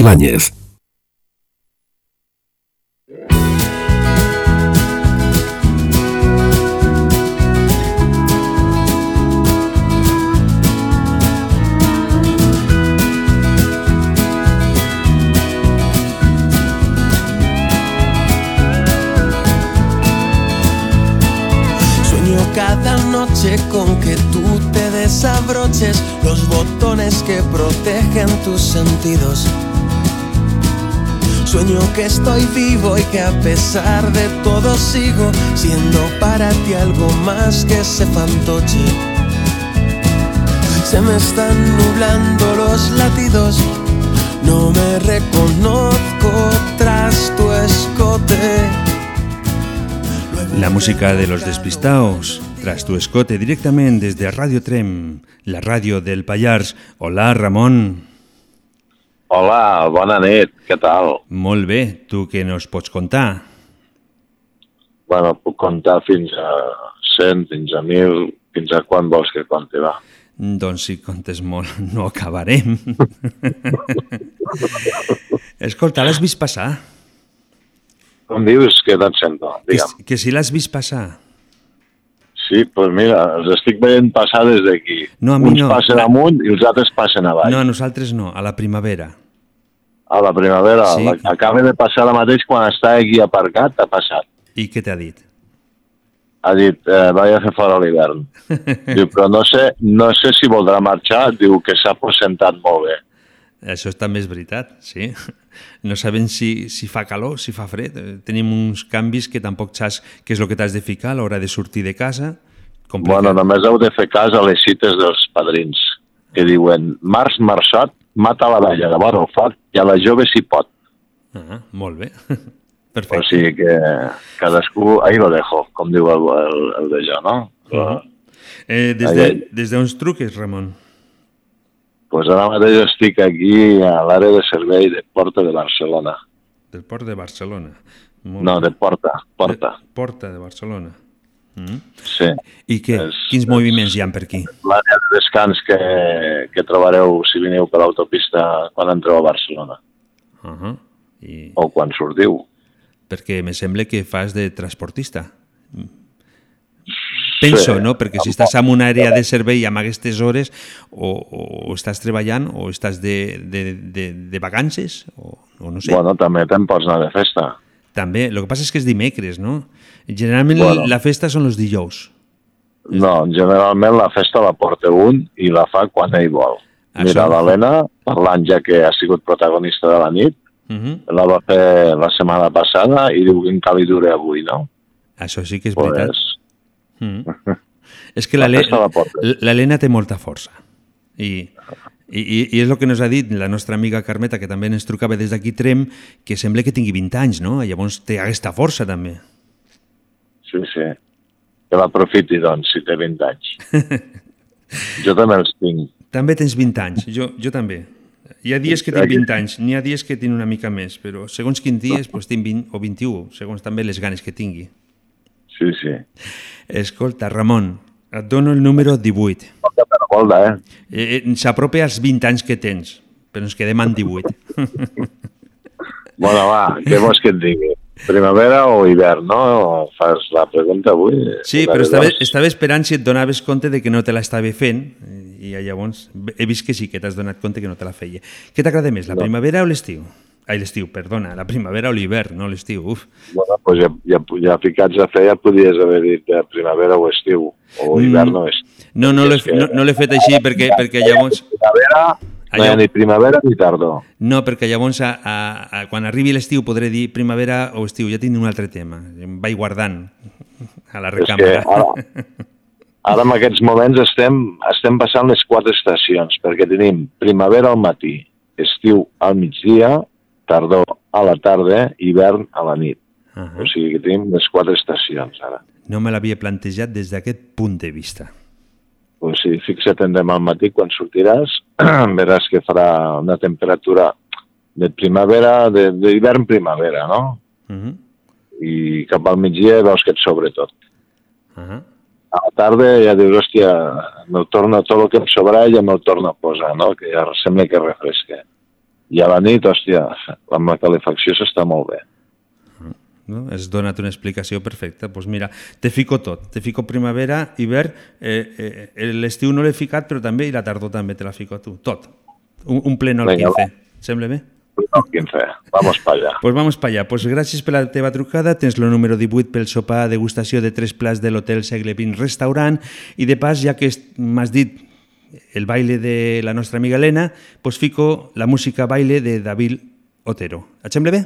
amb 0.07 0.54
que 33.15 33.21
a 33.21 33.31
pesar 33.39 34.11
de 34.11 34.27
todo 34.43 34.75
sigo 34.75 35.31
siendo 35.55 35.99
para 36.19 36.49
ti 36.49 36.73
algo 36.73 37.09
más 37.23 37.63
que 37.63 37.79
ese 37.79 38.05
fantoche. 38.07 38.85
Se 40.83 40.99
me 40.99 41.15
están 41.15 41.55
nublando 41.77 42.55
los 42.57 42.91
latidos, 42.91 43.57
no 44.43 44.69
me 44.71 44.99
reconozco 44.99 46.49
tras 46.77 47.33
tu 47.37 47.53
escote. 47.53 48.69
La 50.59 50.69
música 50.69 51.13
de 51.13 51.27
los 51.27 51.45
despistaos, 51.45 52.41
tras 52.61 52.83
tu 52.83 52.97
escote 52.97 53.37
directamente 53.37 54.07
desde 54.07 54.29
Radio 54.29 54.61
Trem, 54.61 55.21
la 55.45 55.61
radio 55.61 56.01
del 56.01 56.25
Pallars. 56.25 56.75
Hola, 56.97 57.33
Ramon. 57.33 58.14
Hola, 59.33 59.87
bona 59.89 60.19
nit, 60.21 60.51
què 60.67 60.77
tal? 60.79 61.15
Molt 61.33 61.65
bé, 61.69 61.79
tu 62.09 62.25
què 62.31 62.43
nos 62.45 62.67
pots 62.71 62.91
contar? 62.93 63.41
Bueno, 65.09 65.33
puc 65.41 65.57
contar 65.61 65.99
fins 66.05 66.31
a 66.37 66.49
100, 67.17 67.45
fins 67.49 67.73
a 67.77 67.81
1.000, 67.85 68.27
fins 68.55 68.73
a 68.77 68.83
quan 68.85 69.09
vols 69.11 69.31
que 69.33 69.43
conti, 69.49 69.81
va. 69.81 69.95
Doncs 70.37 70.85
si 70.89 70.97
contes 71.01 71.41
molt, 71.41 71.77
no 71.95 72.05
acabarem. 72.09 72.75
Escolta, 75.69 76.03
l'has 76.05 76.21
vist 76.21 76.37
passar? 76.41 76.69
Com 78.29 78.45
dius 78.45 78.79
que 78.85 78.97
te'n 78.97 79.13
sento? 79.19 79.51
Que, 79.65 79.73
Digue'm. 79.75 79.93
si- 79.97 80.03
que 80.09 80.17
si 80.21 80.33
l'has 80.33 80.51
vist 80.53 80.71
passar. 80.73 81.05
Sí, 82.47 82.61
doncs 82.61 82.73
pues 82.77 82.91
mira, 82.93 83.21
els 83.39 83.47
estic 83.55 83.79
veient 83.81 84.11
passar 84.13 84.43
des 84.45 84.61
d'aquí. 84.65 84.99
No, 85.19 85.33
a 85.33 85.39
mi 85.39 85.49
Uns 85.49 85.61
no. 85.63 85.69
passen 85.71 85.99
amunt 85.99 86.41
i 86.45 86.51
els 86.53 86.63
altres 86.69 86.91
passen 86.95 87.25
avall. 87.25 87.49
No, 87.51 87.59
a 87.59 87.65
nosaltres 87.65 88.13
no, 88.13 88.31
a 88.35 88.41
la 88.45 88.55
primavera. 88.55 89.09
A 90.07 90.21
la 90.21 90.31
primavera, 90.33 90.85
Sí. 90.93 91.03
la, 91.05 91.15
acaba 91.31 91.63
de 91.65 91.73
passar 91.73 92.03
ara 92.03 92.13
mateix 92.13 92.43
quan 92.45 92.69
està 92.71 92.97
aquí 92.99 93.19
aparcat, 93.19 93.73
ha 93.81 93.87
passat. 93.89 94.27
I 94.55 94.67
què 94.69 94.83
t'ha 94.85 94.95
dit? 94.95 95.17
Ha 96.45 96.53
dit, 96.53 96.77
eh, 96.85 97.11
vaig 97.17 97.33
a 97.33 97.41
fer 97.41 97.53
fora 97.57 97.79
l'hivern. 97.81 98.21
diu, 98.95 99.07
però 99.09 99.25
no 99.33 99.41
sé, 99.49 99.71
no 99.81 100.11
sé 100.13 100.29
si 100.37 100.47
voldrà 100.47 100.77
marxar, 100.79 101.31
diu 101.39 101.57
que 101.65 101.73
s'ha 101.81 101.95
presentat 101.97 102.59
molt 102.61 102.85
bé. 102.85 102.99
Això 103.65 103.89
també 103.97 104.21
és 104.21 104.27
veritat, 104.29 104.75
sí. 104.85 105.09
No 105.87 105.95
sabem 105.95 106.27
si, 106.29 106.67
si 106.69 106.89
fa 106.91 107.05
calor, 107.09 107.39
si 107.39 107.53
fa 107.55 107.65
fred. 107.71 107.95
Eh, 107.97 108.17
Tenim 108.27 108.51
uns 108.53 108.83
canvis 108.91 109.29
que 109.31 109.41
tampoc 109.41 109.73
saps 109.77 110.01
què 110.25 110.35
és 110.35 110.41
el 110.43 110.49
que 110.51 110.57
t'has 110.59 110.75
de 110.75 110.83
ficar 110.85 111.13
a 111.13 111.17
l'hora 111.17 111.39
de 111.39 111.47
sortir 111.47 111.81
de 111.85 111.95
casa. 111.97 112.35
Complicat. 112.91 113.23
Bueno, 113.23 113.33
només 113.33 113.65
heu 113.65 113.79
de 113.81 113.89
fer 113.95 114.05
cas 114.11 114.35
a 114.35 114.43
les 114.45 114.61
cites 114.61 114.97
dels 114.99 115.23
padrins, 115.33 115.79
que 116.35 116.45
diuen, 116.45 116.93
març 117.01 117.39
marçot, 117.39 117.95
mata 118.15 118.51
la 118.51 118.61
vella 118.67 118.91
de 118.91 118.99
vora 119.01 119.23
el 119.23 119.31
foc 119.33 119.55
i 119.73 119.81
a 119.81 119.87
la 119.87 119.97
jove 120.03 120.27
s'hi 120.29 120.43
pot. 120.45 120.69
Ah, 121.35 121.63
molt 121.71 122.03
bé. 122.03 122.11
O 122.95 123.17
sigui 123.27 123.49
que 123.57 123.73
cadascú, 124.39 125.01
ahí 125.03 125.17
lo 125.19 125.27
dejo, 125.27 125.65
com 125.75 125.89
diu 125.91 126.05
el, 126.13 126.29
el, 126.31 126.61
el 126.79 126.85
de 126.93 127.01
jo, 127.03 127.17
no? 127.25 127.33
Uh 127.67 127.75
-huh. 127.75 128.01
eh, 128.69 128.93
des 128.95 129.09
Ai, 129.09 129.15
de, 129.17 129.47
des 129.51 129.69
d'uns 129.69 129.97
truques, 129.97 130.31
Ramon? 130.37 130.71
Pues 132.15 132.29
ara 132.31 132.45
mateix 132.47 132.77
estic 132.85 133.17
aquí 133.19 133.55
a 133.83 133.97
l'àrea 134.07 134.31
de 134.31 134.43
servei 134.47 134.85
de 134.87 135.01
Porta 135.11 135.43
de 135.43 135.51
Barcelona. 135.51 136.13
Del 136.71 136.85
port 136.87 137.03
de 137.03 137.15
Barcelona. 137.15 137.73
Molt 138.23 138.45
No, 138.47 138.53
de 138.63 138.71
Porta, 138.71 139.11
Porta. 139.35 139.73
Porta 139.93 140.29
de 140.31 140.39
Barcelona. 140.39 140.93
Mm. 141.59 141.81
Sí. 142.07 142.29
I 142.71 142.77
què? 142.85 143.01
Quins 143.27 143.43
moviments 143.51 143.97
hi 143.97 144.03
ha 144.03 144.07
per 144.15 144.23
aquí? 144.29 144.41
L'àrea 144.71 144.99
de 145.03 145.11
descans 145.17 145.59
que, 145.67 145.77
que 146.55 146.63
trobareu 146.63 147.19
si 147.27 147.43
veniu 147.43 147.67
per 147.67 147.83
l'autopista 147.83 148.45
quan 148.71 148.93
entreu 148.95 149.19
a 149.19 149.25
Barcelona. 149.27 149.75
Uh 150.43 150.55
-huh. 150.55 150.75
I... 151.19 151.51
O 151.55 151.67
quan 151.67 151.91
sortiu. 151.97 152.45
Perquè 153.09 153.43
me 153.43 153.53
sembla 153.53 153.83
que 153.83 154.05
fas 154.05 154.33
de 154.33 154.49
transportista. 154.51 155.33
Penso, 157.51 157.75
Sí. 157.75 157.81
no? 157.81 157.93
Perquè 157.97 158.19
si 158.23 158.29
estàs 158.33 158.55
en 158.59 158.69
una 158.69 158.87
àrea 158.89 159.11
de 159.15 159.23
servei 159.23 159.65
amb 159.65 159.77
aquestes 159.81 160.19
hores, 160.21 160.51
o, 160.91 161.11
o 161.69 161.73
estàs 161.75 161.99
treballant, 162.01 162.49
o 162.53 162.69
estàs 162.69 162.99
de, 163.01 163.37
de, 163.43 163.63
de, 163.75 164.05
de 164.31 164.39
vacances, 164.39 165.05
o, 165.15 165.37
o 165.59 165.71
no 165.71 165.81
sé. 165.81 165.93
Bueno, 165.93 166.15
també 166.15 166.45
te'n 166.45 166.65
pots 166.67 166.85
anar 166.87 166.99
de 167.05 167.11
festa. 167.11 167.55
També, 167.95 168.25
el 168.27 168.41
que 168.41 168.47
passa 168.47 168.63
és 168.63 168.71
que 168.71 168.77
és 168.81 168.85
dimecres, 168.85 169.39
no? 169.39 169.63
Generalment 170.07 170.59
Bueno. 170.59 170.87
la 170.87 170.99
festa 170.99 171.29
són 171.29 171.45
els 171.45 171.55
dijous. 171.57 172.11
No, 172.91 173.25
generalment 173.33 173.95
la 173.97 174.09
festa 174.13 174.41
la 174.43 174.53
porta 174.53 174.91
un 174.93 175.23
i 175.41 175.47
la 175.49 175.63
fa 175.71 175.87
quan 175.87 176.13
ell 176.19 176.29
vol. 176.29 176.59
Això. 176.93 177.07
Mira, 177.07 177.23
l'Helena, 177.27 177.71
parlant 178.05 178.45
ja 178.47 178.59
que 178.61 178.83
ha 178.85 178.91
sigut 178.93 179.23
protagonista 179.25 179.87
de 179.91 179.99
la 179.99 180.11
nit, 180.11 180.35
Uh 180.67 180.73
-huh. 180.75 180.99
la 181.13 181.25
va 181.27 181.39
fer 181.45 181.95
la 181.95 182.09
setmana 182.09 182.49
passada 182.49 183.11
i 183.13 183.21
diu 183.23 183.43
que 183.43 183.49
encara 183.51 183.77
li 183.77 183.85
dura 183.85 184.13
avui, 184.15 184.41
no? 184.41 184.67
Això 185.19 185.45
sí 185.45 185.59
que 185.59 185.69
és 185.69 185.75
Pues, 185.75 185.91
veritat. 185.91 186.15
Mm. 187.05 187.57
És 188.17 188.27
que 188.27 188.39
l'Helena 188.41 189.77
té 189.77 189.89
molta 189.91 190.17
força. 190.17 190.51
I, 191.17 191.47
i, 192.09 192.21
i- 192.21 192.59
és 192.61 192.69
el 192.69 192.77
que 192.79 192.87
ens 192.89 192.99
ha 193.01 193.07
dit 193.11 193.29
la 193.31 193.47
nostra 193.51 193.77
amiga 193.77 194.01
Carmeta, 194.03 194.39
que 194.41 194.49
també 194.51 194.67
ens 194.71 194.85
trucava 194.89 195.15
des 195.19 195.31
d'aquí 195.31 195.53
Trem, 195.55 195.85
que 196.25 196.35
sembla 196.37 196.63
que 196.65 196.73
tingui 196.75 196.91
20 196.95 197.17
anys, 197.21 197.41
no? 197.45 197.61
I 197.63 197.69
llavors 197.71 198.01
té 198.07 198.17
aquesta 198.19 198.51
força, 198.55 198.85
també. 198.89 199.15
Sí, 200.49 200.61
sí. 200.73 200.87
Que 201.69 201.77
l'aprofiti, 201.79 202.37
doncs, 202.43 202.69
si 202.73 202.81
té 202.85 202.97
20 202.99 203.23
anys. 203.29 203.53
jo 205.05 205.15
també 205.17 205.39
els 205.39 205.53
tinc. 205.61 205.89
També 206.15 206.35
tens 206.39 206.55
20 206.55 206.81
anys, 206.83 207.05
jo, 207.11 207.29
jo 207.41 207.51
també. 207.51 207.83
Hi 208.45 208.53
ha 208.53 208.59
dies 208.61 208.81
que 208.85 208.91
tinc 208.93 209.03
Aquí. 209.03 209.17
20 209.17 209.33
anys, 209.35 209.57
n'hi 209.59 209.75
ha 209.75 209.81
dies 209.85 210.03
que 210.05 210.15
tinc 210.21 210.33
una 210.33 210.45
mica 210.45 210.69
més, 210.69 210.99
però 211.01 211.25
segons 211.31 211.61
quins 211.61 211.81
dies 211.81 212.07
pues, 212.11 212.27
tinc 212.29 212.45
20 212.45 212.69
o 212.73 212.79
21, 212.81 213.29
segons 213.33 213.61
també 213.65 213.83
les 213.83 213.99
ganes 214.01 214.21
que 214.21 214.31
tingui. 214.35 214.67
Sí, 215.57 215.71
sí. 215.81 215.93
Escolta, 216.67 217.29
Ramon, 217.29 217.79
et 218.11 218.27
dono 218.31 218.51
el 218.53 218.61
número 218.63 218.97
18. 218.97 219.45
Volta, 220.09 220.41
eh? 220.47 220.55
eh 220.91 221.07
eh, 221.17 221.35
S'apropa 221.35 221.83
als 221.83 221.99
20 222.03 222.27
anys 222.27 222.43
que 222.43 222.55
tens, 222.55 222.99
però 223.31 223.43
ens 223.47 223.55
quedem 223.55 223.81
en 223.83 223.95
18. 223.95 224.35
Bueno, 226.17 226.45
va, 226.47 226.77
què 226.85 226.95
vols 227.03 227.19
que 227.19 227.33
et 227.33 227.39
digui? 227.41 227.73
Primavera 228.05 228.65
o 228.71 228.85
hivern, 228.87 229.25
no? 229.27 229.39
Fas 229.97 230.29
la 230.35 230.45
pregunta 230.51 230.93
avui? 230.93 231.17
Sí, 231.47 231.65
però 231.67 231.83
estava, 231.83 232.07
estava 232.23 232.47
esperant 232.47 232.85
si 232.87 232.95
et 232.95 233.03
donaves 233.03 233.41
compte 233.43 233.71
de 233.71 233.81
que 233.83 233.91
no 233.91 234.03
te 234.03 234.15
l'estava 234.15 234.51
fent 234.55 234.85
i 235.43 235.53
llavors 235.63 236.05
he 236.37 236.47
vist 236.47 236.65
que 236.67 236.75
sí, 236.75 236.87
que 236.91 237.01
t'has 237.03 237.17
donat 237.19 237.41
compte 237.43 237.63
que 237.63 237.67
no 237.71 237.75
te 237.75 237.87
la 237.87 237.93
feia. 237.95 238.23
Què 238.55 238.63
t'agrada 238.63 238.91
més, 238.95 239.09
la 239.11 239.15
No. 239.15 239.23
primavera 239.23 239.63
o 239.63 239.67
l'estiu? 239.67 240.03
Ai, 240.45 240.59
l'estiu, 240.61 240.85
perdona, 240.93 241.33
la 241.33 241.45
primavera 241.49 241.89
o 241.89 241.93
l'hivern, 241.95 242.35
no 242.37 242.45
l'estiu, 242.47 242.83
uf. 242.93 243.07
Bueno, 243.33 243.57
doncs 243.65 243.79
ja, 243.81 243.89
ja, 244.11 244.19
ja 244.43 244.57
ficats 244.61 244.99
a 245.01 245.07
fer 245.09 245.23
ja 245.25 245.33
podies 245.41 245.79
haver 245.81 246.03
dit 246.03 246.29
eh, 246.29 246.43
primavera 246.53 246.99
o 247.01 247.07
estiu, 247.09 247.47
o 247.81 247.97
hivern 247.97 248.37
o 248.37 248.45
estiu. 248.51 248.85
No, 248.93 249.09
no 249.15 249.25
l'he 249.25 249.39
no, 249.57 249.71
no 249.73 249.85
fet 249.97 250.13
així 250.13 250.37
perquè, 250.45 250.69
perquè 250.77 251.01
llavors... 251.01 251.41
Primavera, 251.49 252.03
no 252.55 252.63
hi 252.63 252.69
ha 252.69 252.77
ni 252.77 252.87
primavera 252.87 253.41
ni 253.43 253.55
tardor. 253.57 254.03
No, 254.19 254.41
perquè 254.45 254.69
llavors 254.69 255.01
a, 255.01 255.11
a, 255.17 255.35
a, 255.65 255.83
quan 255.91 256.05
arribi 256.05 256.33
l'estiu 256.35 256.63
podré 256.67 256.91
dir 256.93 257.07
primavera 257.13 257.71
o 257.75 257.85
estiu, 257.89 258.09
ja 258.13 258.21
tinc 258.21 258.37
un 258.37 258.47
altre 258.49 258.69
tema, 258.71 259.01
em 259.17 259.39
vaig 259.41 259.57
guardant 259.57 260.03
a 260.93 261.01
la 261.01 261.09
És 261.11 261.15
que 261.15 261.21
recàmera. 261.25 261.63
ara, 261.65 262.23
ara 263.11 263.25
en 263.25 263.35
aquests 263.35 263.63
moments 263.65 264.01
estem, 264.05 264.41
estem 264.71 264.99
passant 265.01 265.31
les 265.31 265.41
quatre 265.49 265.73
estacions, 265.75 266.37
perquè 266.43 266.69
tenim 266.69 267.07
primavera 267.19 267.73
al 267.73 267.81
matí, 267.81 268.19
estiu 268.61 269.07
al 269.19 269.35
migdia, 269.41 269.97
tardor 270.45 270.85
a 271.11 271.21
la 271.23 271.35
tarda, 271.35 271.91
hivern 271.97 272.47
a 272.51 272.63
la 272.63 272.75
nit. 272.75 272.99
Uh 273.35 273.43
-huh. 273.43 273.61
O 273.63 273.67
sigui 273.67 273.91
que 273.93 273.99
tenim 273.99 274.31
les 274.31 274.47
quatre 274.49 274.73
estacions 274.73 275.41
ara. 275.41 275.61
No 275.89 275.99
me 275.99 276.11
l'havia 276.11 276.35
plantejat 276.35 276.89
des 276.89 277.11
d'aquest 277.11 277.55
punt 277.55 277.77
de 277.81 277.91
vista. 277.91 278.31
O 279.19 279.33
sigui, 279.35 279.59
fixa't 279.59 280.01
en 280.05 280.13
demà 280.13 280.33
al 280.33 280.41
matí 280.41 280.71
quan 280.71 280.89
sortiràs, 280.89 281.49
veràs 282.19 282.47
que 282.49 282.61
farà 282.61 283.19
una 283.19 283.37
temperatura 283.37 284.13
de 284.75 284.89
primavera, 284.89 285.69
de- 285.69 285.91
d'hivern-primavera, 285.91 287.07
no? 287.07 287.39
Uh 287.69 287.75
-huh. 287.75 287.95
I 288.61 289.05
cap 289.09 289.27
al 289.27 289.37
migdia 289.37 289.81
veus 289.83 290.03
que 290.03 290.11
et 290.11 290.17
sobre 290.17 290.51
tot. 290.51 290.71
Uh 291.57 291.63
-huh. 291.63 291.81
A 292.31 292.37
la 292.43 292.51
tarda 292.55 293.03
ja 293.03 293.15
dius, 293.15 293.37
hòstia, 293.37 293.69
me'l 294.27 294.47
torno, 294.49 294.81
tot 294.83 295.01
el 295.01 295.09
que 295.09 295.17
em 295.17 295.27
sobra 295.27 295.69
ja 295.69 295.81
me'l 295.81 296.01
torno 296.01 296.29
a 296.29 296.33
posar, 296.33 296.75
no? 296.75 296.95
Que 296.95 297.11
ja 297.11 297.25
sembla 297.43 297.67
que 297.67 297.79
refresca. 297.79 298.43
I 299.13 299.21
a 299.21 299.29
la 299.29 299.39
nit, 299.43 299.65
hòstia, 299.65 300.07
amb 300.55 300.71
la 300.71 300.77
calefacció 300.81 301.35
s'està 301.37 301.65
molt 301.67 301.91
bé. 301.93 302.01
No? 303.25 303.47
Has 303.49 303.69
donat 303.73 303.97
una 304.01 304.09
explicació 304.11 304.61
perfecta. 304.61 305.07
Doncs 305.07 305.13
pues 305.15 305.27
mira, 305.27 305.49
te 305.81 305.89
fico 305.89 306.19
tot. 306.21 306.49
Te 306.53 306.61
fico 306.61 306.85
primavera, 306.85 307.55
hivern, 307.57 307.93
eh, 308.21 308.91
eh, 308.93 309.13
l'estiu 309.13 309.53
no 309.53 309.65
l'he 309.65 309.73
ficat, 309.73 310.09
però 310.09 310.21
també, 310.21 310.49
i 310.49 310.53
la 310.53 310.63
tardor 310.65 310.93
també 310.93 311.17
te 311.17 311.25
la 311.25 311.33
fico 311.33 311.59
tu. 311.61 311.77
Tot. 311.81 312.05
Un, 312.65 312.83
un 312.85 312.99
pleno 313.01 313.25
al 313.25 313.33
Vinga, 313.33 313.49
15. 313.57 313.73
Sembla 314.05 314.29
bé? 314.29 314.43
No, 314.93 315.03
15. 315.03 315.37
Vamos 315.71 315.99
para 315.99 316.17
allá. 316.17 316.31
Pues 316.41 316.53
vamos 316.53 316.77
para 316.77 316.91
allá. 316.91 317.07
Pues 317.07 317.25
gràcies 317.25 317.63
per 317.63 317.73
la 317.73 317.85
teva 317.91 318.11
trucada. 318.11 318.57
Tens 318.59 318.77
el 318.77 318.89
número 318.91 319.17
18 319.17 319.51
pel 319.51 319.67
sopar 319.67 320.05
degustació 320.11 320.61
de 320.61 320.71
tres 320.71 320.93
plats 320.93 321.21
de 321.21 321.31
l'Hotel 321.31 321.63
Segle 321.63 321.95
XX 321.97 322.19
Restaurant 322.19 322.77
i 323.17 323.25
de 323.25 323.37
pas, 323.39 323.57
ja 323.57 323.73
que 323.73 323.89
m'has 324.17 324.53
dit 324.53 324.84
el 325.53 325.65
baile 325.65 325.97
de 325.99 326.41
la 326.43 326.53
nostra 326.53 326.77
amiga 326.77 326.97
Helena, 326.97 327.33
pues 327.61 327.77
fico 327.77 328.31
la 328.35 328.47
música 328.47 328.85
baile 328.85 329.21
de 329.21 329.41
David 329.41 329.79
Otero. 330.23 330.67
Et 330.83 330.91
sembla 330.91 331.11
bé? 331.11 331.25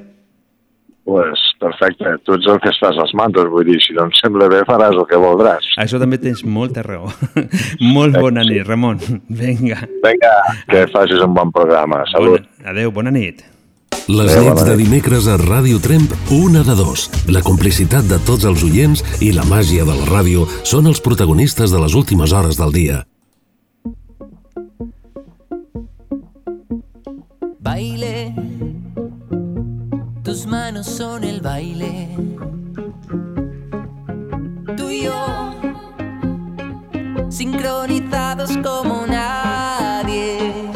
Pues 1.03 1.39
perfecte. 1.59 2.05
Tu 2.23 2.35
ets 2.37 2.47
el 2.51 2.59
que 2.61 2.69
es 2.69 2.79
fas 2.81 2.97
els 3.01 3.13
mantos, 3.17 3.47
vull 3.49 3.65
dir, 3.65 3.79
si 3.81 3.95
no 3.97 4.05
em 4.07 4.11
sembla 4.19 4.49
bé 4.51 4.63
faràs 4.67 4.97
el 4.97 5.07
que 5.09 5.19
voldràs. 5.19 5.71
Això 5.81 6.01
també 6.01 6.19
tens 6.21 6.43
molta 6.45 6.83
raó. 6.85 7.09
Molt 7.97 8.19
bona 8.19 8.45
nit, 8.45 8.65
Ramon. 8.67 8.99
Vinga. 9.41 9.81
Vinga, 10.05 10.33
que 10.69 10.83
facis 10.93 11.23
un 11.25 11.33
bon 11.33 11.53
programa. 11.55 12.03
Salut. 12.13 12.43
Bona, 12.43 12.69
adeu, 12.73 12.93
bona 12.93 13.15
nit. 13.15 13.41
Les 14.09 14.31
Adéu, 14.33 14.47
nits 14.49 14.65
de 14.65 14.75
dimecres 14.77 15.27
a 15.29 15.35
Ràdio 15.37 15.77
Tremp, 15.81 16.09
una 16.33 16.63
de 16.65 16.73
dos. 16.77 17.09
La 17.29 17.43
complicitat 17.45 18.07
de 18.09 18.17
tots 18.25 18.47
els 18.49 18.63
oients 18.65 19.03
i 19.21 19.29
la 19.35 19.45
màgia 19.45 19.85
de 19.85 19.93
la 19.93 20.07
ràdio 20.09 20.47
són 20.65 20.89
els 20.89 21.01
protagonistes 21.01 21.69
de 21.69 21.81
les 21.81 21.93
últimes 21.93 22.33
hores 22.33 22.57
del 22.57 22.73
dia. 22.73 23.03
Tus 30.21 30.45
manos 30.45 30.85
son 30.85 31.23
el 31.23 31.39
baile. 31.39 32.09
Tú 34.75 34.89
y 34.89 35.03
yo, 35.03 35.53
sincronizados 37.29 38.57
como 38.57 39.07
nadie. 39.07 40.68